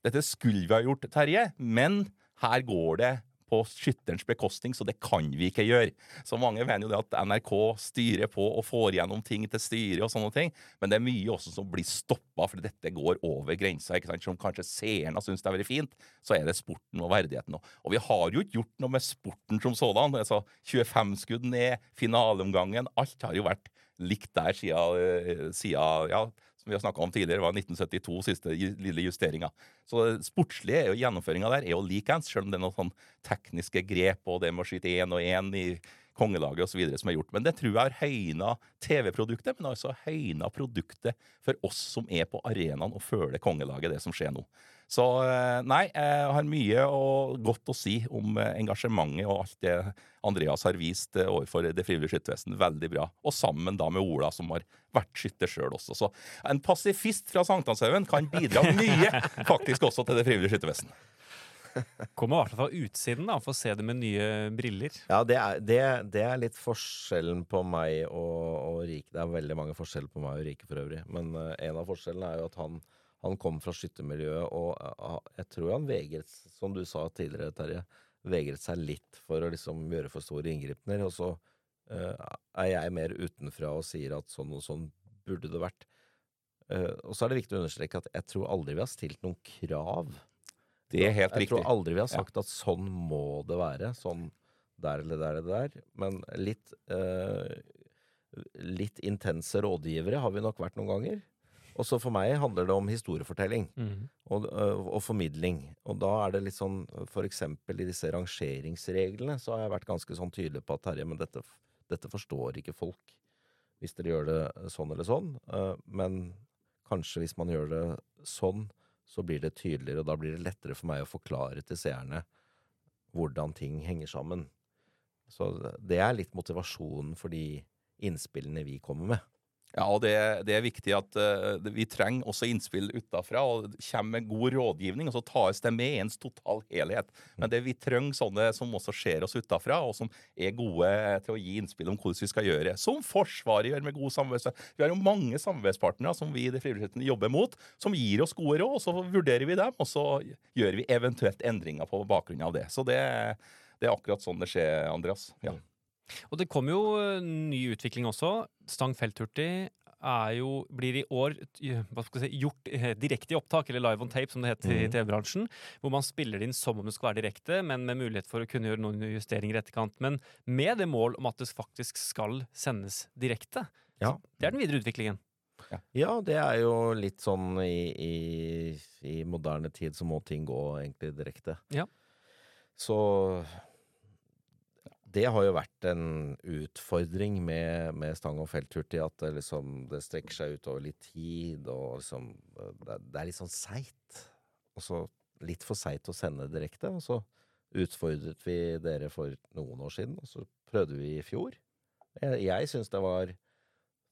[0.03, 2.09] 'Dette skulle vi ha gjort, Terje', men
[2.43, 3.13] her går det
[3.53, 5.93] på skytterens bekostning, så det kan vi ikke gjøre.
[6.25, 10.05] Så mange mener jo det at NRK styrer på og får igjennom ting til styret
[10.05, 13.57] og sånne ting, men det er mye også som blir stoppa, fordi dette går over
[13.59, 13.97] grensa.
[13.97, 14.25] ikke sant?
[14.25, 17.59] Som kanskje seerne syns det er veldig fint, så er det sporten og verdigheten.
[17.59, 20.15] Og, vi har jo ikke gjort noe med sporten som sådan.
[20.17, 23.69] altså 25 skudd ned, finaleomgangen, alt har jo vært
[24.01, 26.23] likt der siden, eh, siden ja,
[26.63, 29.49] som vi har snakka om tidligere, var 1972 siste lille justeringa.
[29.89, 32.77] Så det sportslige er jo gjennomføringa der er jo likeens, selv om det er noen
[32.77, 32.93] sånn
[33.27, 35.67] tekniske grep og det med å skyte én og én i
[36.17, 36.83] kongelaget osv.
[36.99, 37.31] som er gjort.
[37.35, 38.53] Men det tror jeg har høyna
[38.83, 44.03] TV-produktet, men altså høyna produktet for oss som er på arenaen og føler kongelaget, det
[44.03, 44.45] som skjer nå.
[44.93, 49.55] Så eh, nei, jeg har mye og godt å si om eh, engasjementet og alt
[49.63, 49.77] det
[50.27, 52.57] Andreas har vist eh, overfor Det frivillige skyttervesen.
[52.59, 53.07] Veldig bra.
[53.23, 55.97] Og sammen da med Ola, som har vært skytter sjøl også.
[55.97, 56.11] Så
[56.49, 59.09] en pasifist fra Sankthanshaugen kan bidra mye
[59.51, 60.93] faktisk også til Det frivillige skyttervesen.
[62.19, 64.95] Kommer i hvert fall fra utsiden, da, for å se det med nye briller.
[65.09, 65.79] Ja, det er, det,
[66.13, 69.09] det er litt forskjellen på meg og, og Rike.
[69.13, 71.01] Det er veldig mange forskjeller på meg og Rike for øvrig.
[71.13, 72.79] Men uh, en av forskjellene er jo at han,
[73.27, 77.85] han kom fra skyttermiljøet, og uh, jeg tror han vegret, som du sa tidligere, Terje,
[78.23, 81.05] vegret seg litt for å liksom gjøre for store inngripener.
[81.07, 82.27] Og så uh,
[82.63, 84.87] er jeg mer utenfra og sier at sånn og sånn
[85.27, 85.87] burde det vært.
[86.71, 89.19] Uh, og så er det viktig å understreke at jeg tror aldri vi har stilt
[89.25, 90.13] noen krav.
[90.93, 91.57] Det er helt jeg riktig.
[91.57, 93.91] tror aldri vi har sagt at sånn må det være.
[93.97, 94.27] Sånn
[94.83, 95.83] der eller der eller der.
[95.99, 97.53] Men litt eh,
[98.63, 101.21] litt intense rådgivere har vi nok vært noen ganger.
[101.73, 103.63] Og så for meg handler det om historiefortelling
[104.29, 105.75] og, øh, og formidling.
[105.89, 109.87] Og da er det litt sånn For eksempel i disse rangeringsreglene så har jeg vært
[109.89, 111.41] ganske sånn tydelig på at Terje, men dette,
[111.89, 113.17] dette forstår ikke folk
[113.81, 115.33] hvis dere gjør det sånn eller sånn.
[115.51, 116.19] Eh, Men
[116.87, 117.83] kanskje hvis man gjør det
[118.23, 118.69] sånn,
[119.05, 122.23] så blir det tydeligere, og da blir det lettere for meg å forklare til seerne
[123.13, 124.47] hvordan ting henger sammen.
[125.29, 127.61] Så det er litt motivasjonen for de
[128.03, 129.29] innspillene vi kommer med.
[129.73, 130.13] Ja, og det,
[130.45, 135.09] det er viktig at uh, vi trenger også innspill utafra, og kommer med god rådgivning,
[135.09, 137.09] og så tas det med i ens total helhet.
[137.41, 140.91] Men det vi trenger sånne som også ser oss utafra, og som er gode
[141.25, 142.75] til å gi innspill om hvordan vi skal gjøre.
[142.77, 144.69] Som Forsvaret gjør med god samarbeidspartner.
[144.77, 148.37] Vi har jo mange samarbeidspartnere som vi i det frivilligheten jobber mot, som gir oss
[148.37, 150.07] gode råd, og så vurderer vi dem, og så
[150.53, 152.67] gjør vi eventuelt endringer på bakgrunn av det.
[152.69, 153.01] Så det,
[153.81, 155.31] det er akkurat sånn det skjer, Andreas.
[155.41, 155.57] Ja.
[156.31, 158.45] Og det kommer jo eh, ny utvikling også.
[158.69, 159.69] Stang felthurtig
[160.03, 161.37] er jo, blir i år
[161.95, 164.73] hva skal si, gjort eh, direkte i opptak, eller live on tape, som det heter
[164.73, 164.91] i Mhm.
[164.97, 165.45] TV-bransjen.
[165.79, 168.43] Hvor man spiller det inn som om det skal være direkte, men med mulighet for
[168.43, 169.95] å kunne gjøre noen justeringer i etterkant.
[170.03, 173.69] Men med det mål om at det faktisk skal sendes direkte.
[174.03, 174.17] Ja.
[174.39, 175.19] Det er den videre utviklingen.
[175.95, 180.59] Ja, det er jo litt sånn i, i, i moderne tid så må ting gå
[180.83, 181.55] egentlig direkte.
[181.71, 181.85] Ja.
[182.75, 183.45] Så
[185.13, 186.05] det har jo vært en
[186.41, 191.67] utfordring med, med stang og felthurtig, at det liksom det strekker seg utover litt tid,
[191.69, 194.23] og liksom Det, det er litt sånn seigt.
[195.43, 196.89] Litt for seigt å sende direkte.
[196.89, 197.19] Og så
[197.83, 201.55] utfordret vi dere for noen år siden, og så prøvde vi i fjor.
[202.21, 203.33] Jeg, jeg syns det var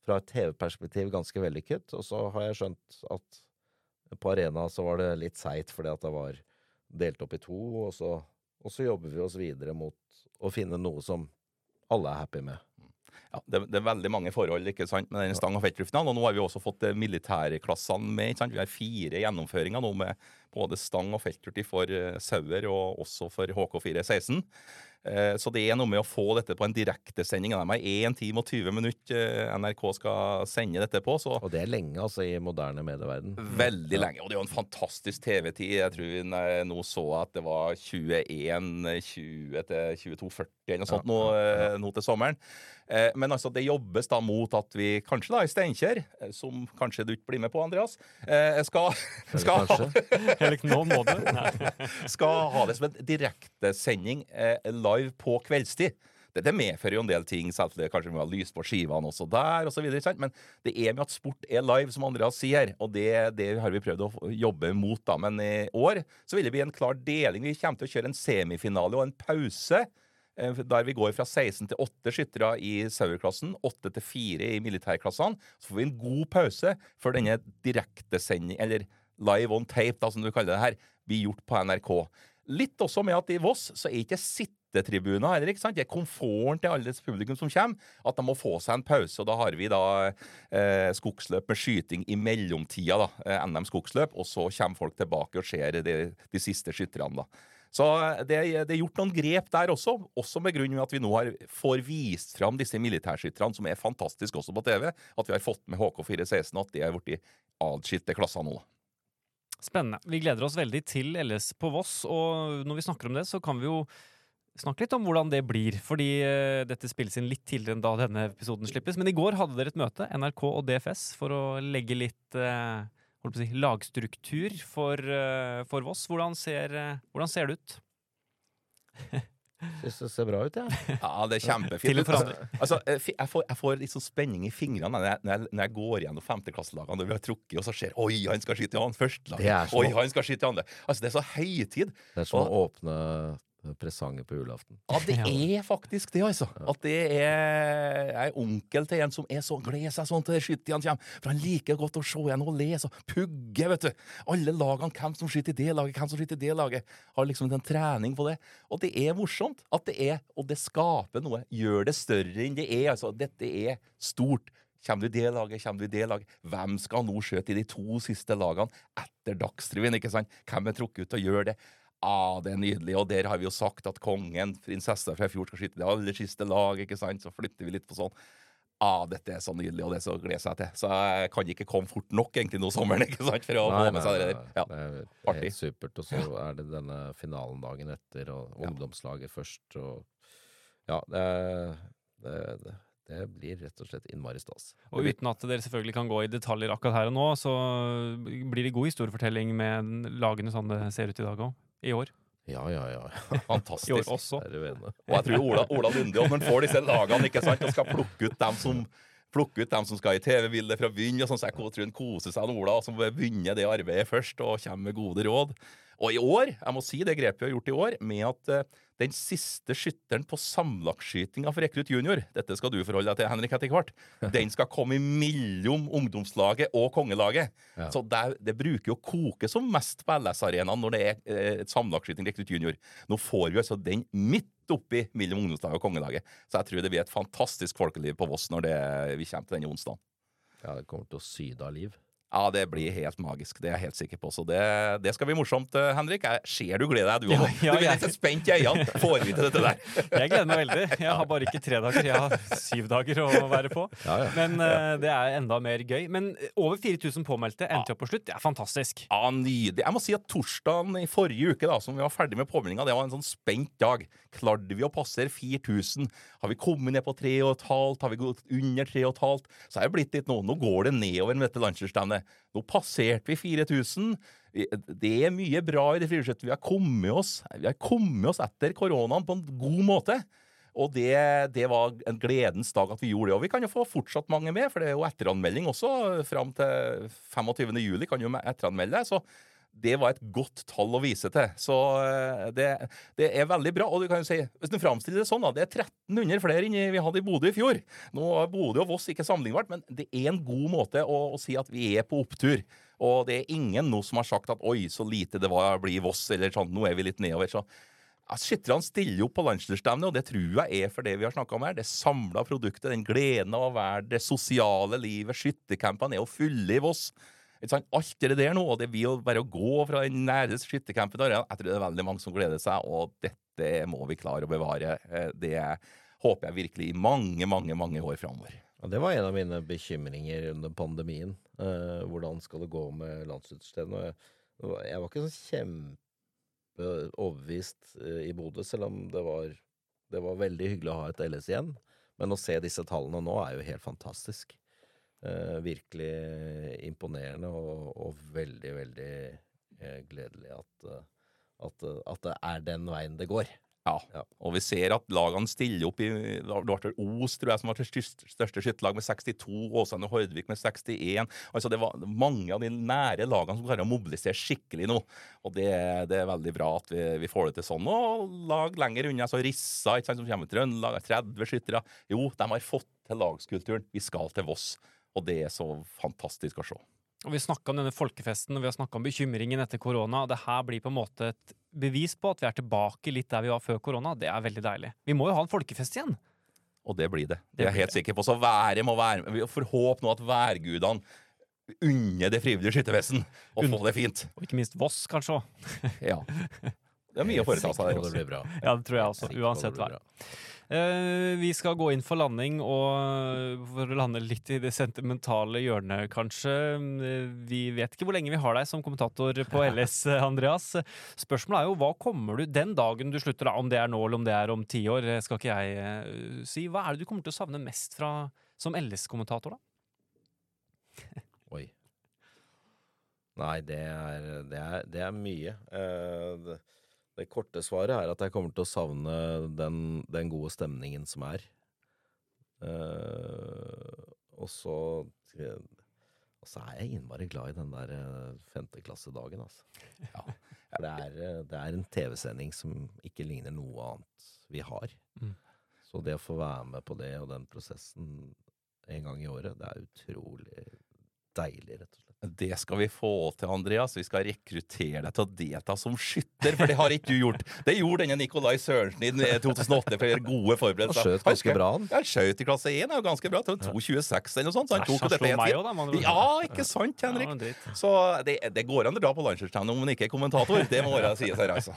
[0.05, 3.41] fra et TV-perspektiv ganske vellykket, og så har jeg skjønt at
[4.19, 6.39] på arena så var det litt seigt fordi at det var
[7.01, 8.15] delt opp i to, og så,
[8.61, 9.95] og så jobber vi oss videre mot
[10.41, 11.27] å finne noe som
[11.91, 12.59] alle er happy med.
[13.31, 16.03] Ja, det, det er veldig mange forhold ikke sant, med den stang- og feltluften.
[16.03, 18.33] Og nå har vi også fått eh, militærklassene med.
[18.33, 18.55] ikke sant?
[18.55, 23.29] Vi har fire gjennomføringer nå med både stang- og felthurtig for uh, Sauer og også
[23.31, 24.41] for HK416.
[25.01, 27.55] Eh, så det er noe med å få dette på en direktesending.
[27.55, 31.17] De har 1 time og 20 minutter eh, NRK skal sende dette på.
[31.21, 33.33] så Og det er lenge, altså, i moderne medieverden.
[33.57, 34.21] Veldig lenge.
[34.21, 35.77] Og det er jo en fantastisk TV-tid.
[35.79, 41.09] Jeg tror vi eh, nå så at det var 21.20 til 22.40 eller noe sånt
[41.09, 42.37] nå, eh, nå til sommeren.
[42.91, 46.03] Eh, Men altså, det jobbes da mot at vi kanskje da i Steinkjer,
[46.35, 47.97] som kanskje du ikke blir med på, Andreas,
[48.27, 48.91] eh, skal,
[49.33, 49.77] skal, ha,
[52.15, 54.57] skal ha det som en direktesending eh,
[54.91, 55.97] live på kveldstid.
[56.35, 59.27] Dette medfører jo en del ting, selvfølgelig kanskje vi har ha lys på skivene også
[59.29, 60.19] der, og så sant?
[60.21, 60.31] men
[60.63, 63.83] det er med at sport er live, som Andreas sier, og det, det har vi
[63.83, 65.01] prøvd å jobbe mot.
[65.05, 67.43] da, Men i år så vil det bli en klar deling.
[67.43, 69.83] Vi kommer til å kjøre en semifinale og en pause.
[70.39, 74.63] eh, Der vi går fra 16 til 8 skyttere i Sauer-klassen, 8 til 4 i
[74.63, 75.35] militærklassene.
[75.59, 78.87] Så får vi en god pause før denne direktesending, eller
[79.19, 81.91] live on tape, da, som du kaller det her, blir gjort på NRK.
[82.51, 84.17] Litt også med at i Voss så er ikke
[84.71, 85.59] sittetribuner Henrik.
[85.59, 85.75] sant?
[85.75, 89.19] Det er komforten til alle publikum som kommer, at de må få seg en pause.
[89.21, 94.15] Og da har vi da eh, skogsløp med skyting i mellomtida, da, eh, NM skogsløp,
[94.15, 97.47] og så kommer folk tilbake og ser de, de siste skytterne, da.
[97.71, 97.85] Så
[98.27, 98.35] det,
[98.67, 101.29] det er gjort noen grep der også, også med grunn av at vi nå har,
[101.47, 104.89] får vist fram disse militærskytterne, som er fantastiske også på TV.
[104.91, 107.31] At vi har fått med HK416, og at de er blitt
[107.63, 108.57] adskilte klasser nå.
[109.61, 110.01] Spennende.
[110.09, 113.39] Vi gleder oss veldig til LS på Voss, og når vi snakker om det, så
[113.43, 113.83] kan vi jo
[114.59, 115.77] snakke litt om hvordan det blir.
[115.83, 118.99] Fordi uh, dette spilles inn litt tidligere enn da denne episoden slippes.
[118.99, 122.83] Men i går hadde dere et møte, NRK og DFS, for å legge litt uh,
[123.21, 126.07] holdt på å si, lagstruktur for, uh, for Voss.
[126.11, 126.75] Hvordan ser,
[127.11, 127.77] hvordan ser det ut?
[129.81, 130.77] Syns det ser bra ut, jeg.
[131.03, 132.01] Ja, det er kjempefint.
[132.01, 135.51] Altså, altså, jeg får, jeg får litt sånn spenning i fingrene når jeg, når jeg,
[135.51, 138.57] når jeg går gjennom femteklasselagene når vi har trukket, og så ser Oi, han skal
[138.57, 139.45] skyte i han første lag.
[139.77, 140.65] Oi, han skal skyte i andre.
[140.87, 141.93] Altså, det er så høytid.
[142.15, 142.97] Det er som å åpne
[143.79, 144.77] presanger på julaften.
[144.89, 146.47] Ja, det er faktisk det, altså.
[146.67, 150.41] At det er Jeg er onkel til en som er så gleder seg sånn til
[150.41, 151.11] skyterne kommer.
[151.21, 153.91] For han liker godt å se igjen og lese og pugge, vet du.
[154.33, 156.95] Alle lagene, hvem som skyter i det laget, hvem som skyter i det laget.
[157.17, 158.37] Har liksom en trening på det.
[158.69, 161.43] Og det er morsomt at det er, og det skaper noe.
[161.53, 162.89] Gjør det større enn det er.
[162.95, 164.49] Altså, dette er stort.
[164.81, 166.37] Kommer du i det laget, kommer du i det laget.
[166.41, 170.41] Hvem skal nå skjøte i de to siste lagene etter Dagsrevyen, ikke sant?
[170.49, 171.57] Hvem er trukket ut til å gjøre det?
[172.01, 175.31] Ah, det er nydelig, og der har vi jo sagt at kongen, prinsessa fra i
[175.31, 177.21] fjor, skal skyte det aller siste lag, ikke sant?
[177.21, 178.15] Så flytter vi litt på sånn.
[178.81, 180.71] Ah, dette er så nydelig, og det er så gleder jeg seg til.
[180.81, 183.83] Så jeg kan ikke komme fort nok egentlig nå sommeren, ikke sant, for å få
[183.93, 184.41] med seg det der.
[184.57, 184.65] Ja.
[184.65, 186.01] det er helt supert.
[186.01, 190.07] Og så er det denne finalen dagen etter, og ungdomslaget først, og
[190.89, 191.25] Ja, det,
[192.25, 192.73] det, det,
[193.11, 194.71] det blir rett og slett innmari stas.
[194.89, 197.53] Og uten at dere selvfølgelig kan gå i detaljer akkurat her og nå, så
[198.25, 201.53] blir det god historiefortelling med lagene sånn det ser ut i dag òg.
[201.83, 202.11] I år.
[202.49, 203.03] Ja, ja, ja.
[203.51, 203.91] Fantastisk.
[203.91, 204.41] I år også.
[204.41, 207.89] Og jeg tror Ola, Ola Lunde, når han får disse lagene ikke sant, og skal
[207.89, 208.83] plukke ut dem som
[209.31, 211.21] Plukke ut dem som skal i TV-bildet fra byen.
[211.23, 214.59] og sånn, så Jeg tror han koser seg, Ola, som begynner det arbeidet først og
[214.59, 215.53] kommer med gode råd.
[216.03, 218.51] Og i år, jeg må si det grepet vi har gjort i år, med at
[218.51, 223.29] eh, den siste skytteren på samlagsskytinga for Rekrutt junior, dette skal du forholde deg til,
[223.31, 223.91] Henrik, etter hvert,
[224.33, 227.51] den skal komme mellom ungdomslaget og kongelaget.
[227.77, 227.89] Ja.
[227.93, 231.61] Så det, det bruker jo å koke som mest på LS-arenaen når det er eh,
[231.65, 232.77] et samlagsskyting Rekrutt junior.
[233.09, 236.37] Nå får vi altså den midt oppi mellom ungdomslaget og kongelaget.
[236.47, 238.77] Så jeg tror det blir et fantastisk folkeliv på Voss når det,
[239.19, 239.99] vi kommer til denne onsdagen.
[240.61, 241.97] Ja, det kommer til å syde av liv.
[242.31, 243.57] Ja, det blir helt magisk.
[243.59, 244.29] Det er jeg helt sikker på.
[244.31, 244.59] Så det,
[245.03, 246.23] det skal bli morsomt, eh, Henrik.
[246.23, 247.57] Jeg ser du gleder deg, du òg.
[247.65, 248.85] ja, du blir nesten spent i øynene.
[249.03, 249.81] Får vi til dette der?
[250.21, 250.85] Jeg gleder meg veldig.
[251.01, 253.83] Jeg har bare ikke tre dager, jeg har syv dager å være på.
[254.05, 254.29] Ja, ja.
[254.33, 256.07] Men uh, det er enda mer gøy.
[256.11, 258.23] Men over 4000 påmeldte endte opp på slutt.
[258.27, 259.03] Det er fantastisk.
[259.11, 259.83] Ja, nydelig.
[259.83, 262.85] Jeg må si at torsdagen i forrige uke, da, som vi var ferdig med påmeldinga,
[262.87, 264.07] det var en sånn spent dag.
[264.35, 266.07] Klarte vi å passere 4000?
[266.41, 267.99] Har vi kommet ned på 3,5?
[268.01, 269.45] Har vi gått under 3,5?
[269.67, 270.39] Så er det blitt litt nå.
[270.47, 272.20] Nå går det nedover med dette landslagsstevnet.
[272.55, 274.13] Nå passerte vi 4000.
[274.51, 276.47] Det er mye bra i det friluftsbudsjettet.
[276.49, 280.17] Vi har kommet oss Vi har kommet oss etter koronaen på en god måte.
[280.71, 281.15] Og det,
[281.51, 283.37] det var en gledens dag at vi gjorde det.
[283.37, 285.89] Og vi kan jo få fortsatt mange med, for det er jo etteranmelding også.
[286.27, 287.75] Fram til 25.
[287.83, 289.03] juli kan jo etteranmelde.
[289.07, 289.19] Så
[289.81, 291.47] det var et godt tall å vise til.
[291.59, 292.67] Så eh, det,
[293.19, 293.87] det er veldig bra.
[293.89, 296.67] Og du kan jo si, hvis du framstiller det sånn, da, det er 1300 flere
[296.67, 297.81] enn vi hadde i Bodø i fjor.
[298.17, 301.41] Nå er Bodø og Voss ikke sammenlignbart, men det er en god måte å, å
[301.41, 302.61] si at vi er på opptur.
[303.01, 305.81] Og det er ingen nå som har sagt at oi, så lite det var å
[305.81, 307.49] bli Voss, eller sånn, nå er vi litt nedover.
[307.49, 307.65] så
[308.39, 311.57] Skytterne stiller opp på landslagsstevnet, og det tror jeg er for det vi har snakka
[311.57, 311.75] om her.
[311.75, 315.35] Det samla produktet, den gleden av å være det sosiale livet.
[315.35, 317.09] Skyttercampene er jo fulle i Voss.
[317.61, 321.27] Alt det der nå, og det vil bare å gå fra den næreste skyttercampen til
[321.27, 321.45] arenaen.
[321.51, 324.49] Jeg tror det er veldig mange som gleder seg, og dette må vi klare å
[324.49, 324.97] bevare.
[325.11, 325.61] Eh, Det
[326.21, 328.53] håper jeg virkelig i mange, mange, mange år framover.
[328.81, 331.35] Ja, det var en av mine bekymringer under pandemien.
[331.59, 334.09] Eh, hvordan skal det gå med landsutstedene?
[334.09, 334.15] Jeg,
[334.89, 335.97] jeg var ikke sånn
[336.77, 339.53] kjempeoverbevist eh, i Bodø, selv om det var,
[340.09, 341.75] det var veldig hyggelig å ha et LS igjen.
[342.17, 344.57] Men å se disse tallene nå er jo helt fantastisk.
[345.21, 346.13] Eh, virkelig
[346.87, 351.03] imponerende og, og veldig, veldig eh, gledelig at, eh,
[351.67, 353.51] at, at det er den veien det går.
[353.85, 353.93] Ja.
[354.13, 354.23] Ja.
[354.41, 357.77] Og vi ser at lagene stiller opp i Det var Os, tror jeg, som var
[357.77, 359.45] det største, skytterlag med 62.
[359.83, 361.29] Åsane og Hordvik med 61.
[361.53, 364.99] Altså Det var mange av de nære lagene som klarer å mobilisere skikkelig nå.
[365.45, 365.69] Og det,
[366.09, 367.89] det er veldig bra at vi, vi får det til sånn.
[367.89, 371.85] Og lag lenger unna, så Rissa, ikke sant, som kommer til Trøndelag, er 30 skyttere.
[372.09, 373.85] Jo, de har fått til lagskulturen.
[373.93, 374.71] Vi skal til Voss.
[375.17, 375.67] Og det er så
[375.99, 376.79] fantastisk å se.
[377.21, 380.23] Og Vi snakka om denne folkefesten og vi har snakka om bekymringen etter korona.
[380.23, 383.29] og Det her blir på en måte et bevis på at vi er tilbake litt
[383.29, 384.15] der vi var før korona.
[384.17, 384.93] Det er veldig deilig.
[385.05, 386.15] Vi må jo ha en folkefest igjen.
[386.81, 387.37] Og det blir det.
[387.53, 388.25] Det er jeg helt sikker på.
[388.25, 389.35] Så været må være med.
[389.37, 391.19] Vi får håpe nå at værgudene
[391.79, 393.21] unner det frivillige skyttervesen
[393.55, 394.25] å få det fint.
[394.35, 395.91] Og ikke minst Voss, kanskje òg.
[396.03, 396.21] Ja.
[397.11, 398.45] Det er mye å foreta seg der det blir bra.
[398.61, 399.29] Ja, det tror jeg også.
[399.41, 399.99] Uansett vær.
[400.71, 405.59] Eh, vi skal gå inn for landing, og for å lande litt i det sentimentale
[405.59, 406.53] hjørnet, kanskje.
[407.03, 410.69] Eh, Vi vet ikke hvor lenge vi har deg som kommentator på LS, Andreas.
[411.19, 414.21] Spørsmålet er jo hva kommer du den dagen du slutter, om det er nå eller
[414.21, 416.69] om det er om ti år, eh, skal ikke jeg si.
[416.71, 421.19] Hva er det du kommer til å savne mest fra, som LS-kommentator, da?
[421.57, 421.65] Oi.
[423.41, 425.57] Nei, det er, det er, det er mye.
[425.71, 426.61] Uh, det,
[427.21, 429.15] Det korte svaret er at jeg kommer til å savne
[429.53, 431.43] den, den gode stemningen som er.
[432.61, 434.01] Uh,
[434.41, 434.75] og så
[436.41, 439.61] Og så er jeg innmari glad i den der eh, femteklassedagen, altså.
[440.71, 442.73] For det er, eh, det er en TV-sending som
[443.05, 444.95] ikke ligner noe annet vi har.
[445.21, 445.35] Mm.
[445.85, 448.09] Så det å få være med på det og den prosessen
[448.89, 450.65] en gang i året, det er utrolig
[451.37, 452.10] deilig, rett og slett.
[452.21, 453.95] Det skal vi få til, Andreas.
[453.97, 457.41] Vi skal rekruttere deg til å delta som skytter, for det har ikke du gjort.
[457.65, 459.09] Det gjorde denne Nikolai Sørensen i
[459.41, 461.89] 2008 for å gjøre gode Han skjøt ganske bra, han.
[461.89, 463.41] Ja, Han skjøt i klasse 1, er jo ganske bra.
[463.47, 464.69] Til 2,26 eller noe sånt.
[464.69, 465.97] Så han tok jo dette helt.
[466.05, 467.65] Ja, ikke sant, Henrik?
[467.81, 467.95] Så
[468.29, 470.61] det, det går an å dra på landslagsstevne om man ikke er kommentator.
[470.69, 471.73] Det må være sies her, altså.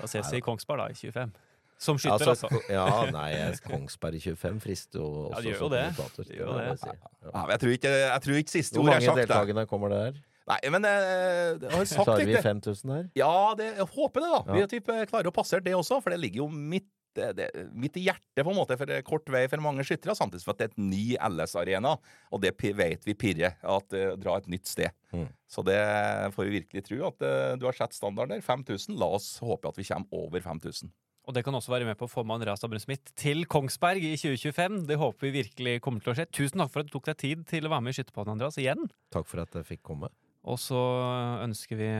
[0.00, 1.30] Da ses vi i Kongsberg, da, i 25.
[1.78, 2.48] Som Ja, skytter, altså?
[2.48, 2.60] altså.
[2.72, 3.30] ja, nei,
[3.66, 5.82] Kongsberg i 25 frister jo Ja, også det gjør jo det.
[6.16, 6.64] Det gjør det.
[6.70, 6.88] jeg si.
[6.94, 7.30] Ja.
[7.34, 9.16] Ja, jeg, tror ikke, jeg tror ikke siste Hvor ord er mange sagt.
[9.16, 9.26] der.
[9.26, 10.20] deltakende kommer det her?
[10.46, 13.06] Nei, men eh, jeg har sagt Klarer vi 5000 her?
[13.18, 14.52] Ja, det, jeg håper det, da.
[14.54, 14.66] Vi Ja.
[14.70, 18.04] typ, klarer å passere det også, for det ligger jo midt, det, det, midt i
[18.06, 20.58] hjertet, på en måte, for det er kort vei for mange skyttere, samtidig som at
[20.60, 21.94] det er et ny LS-arena,
[22.30, 24.92] og det vet vi pirrer, at uh, dra et nytt sted.
[25.16, 25.26] Mm.
[25.48, 25.80] Så det
[26.36, 28.44] får vi virkelig tro, at uh, du har sett standarden der.
[28.44, 28.94] 5000.
[29.00, 30.92] La oss håpe at vi kommer over 5000.
[31.26, 34.04] Og det kan også være med på å få med Andreas Dabrun Smith til Kongsberg
[34.06, 34.84] i 2025.
[34.86, 36.28] Det håper vi virkelig kommer til å skje.
[36.30, 38.58] Tusen takk for at du tok deg tid til å være med i Skytterpodden, Andreas,
[38.62, 38.86] igjen.
[39.14, 40.12] Takk for at jeg fikk komme.
[40.46, 40.78] Og så
[41.42, 41.90] ønsker vi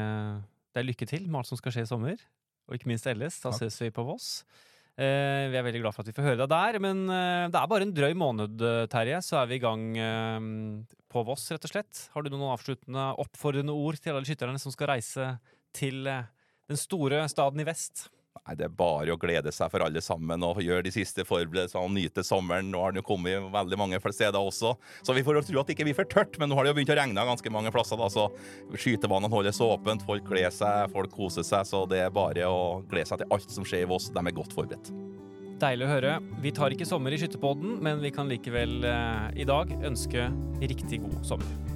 [0.79, 2.23] deg lykke til med alt som skal skje i sommer.
[2.71, 3.41] Og ikke minst ellers.
[3.43, 4.45] Da ses vi på Voss.
[4.97, 7.59] Eh, vi er veldig glad for at vi får høre deg der, men eh, det
[7.59, 10.47] er bare en drøy måned, eh, Terje, så er vi i gang eh,
[11.13, 12.07] på Voss, rett og slett.
[12.15, 15.35] Har du noen avsluttende, oppfordrende ord til alle skytterne som skal reise
[15.77, 16.31] til eh,
[16.73, 18.07] den store staden i vest?
[18.45, 21.83] Nei, Det er bare å glede seg for alle sammen og gjøre de siste forberedelsene
[21.83, 22.71] og nyte sommeren.
[22.73, 25.77] Nå har den jo kommet veldig mange steder også, så vi får tro at det
[25.77, 26.39] ikke blir for tørt.
[26.39, 28.29] Men nå har det jo begynt å regne ganske mange plasser, da, så
[28.75, 30.07] skytebanene holdes åpent.
[30.07, 33.53] Folk gleder seg, folk koser seg, så det er bare å glede seg til alt
[33.53, 34.11] som skjer i Voss.
[34.15, 34.93] De er godt forberedt.
[35.57, 36.19] Deilig å høre.
[36.45, 40.29] Vi tar ikke sommer i Skytterpodden, men vi kan likevel eh, i dag ønske
[40.61, 41.76] riktig god sommer.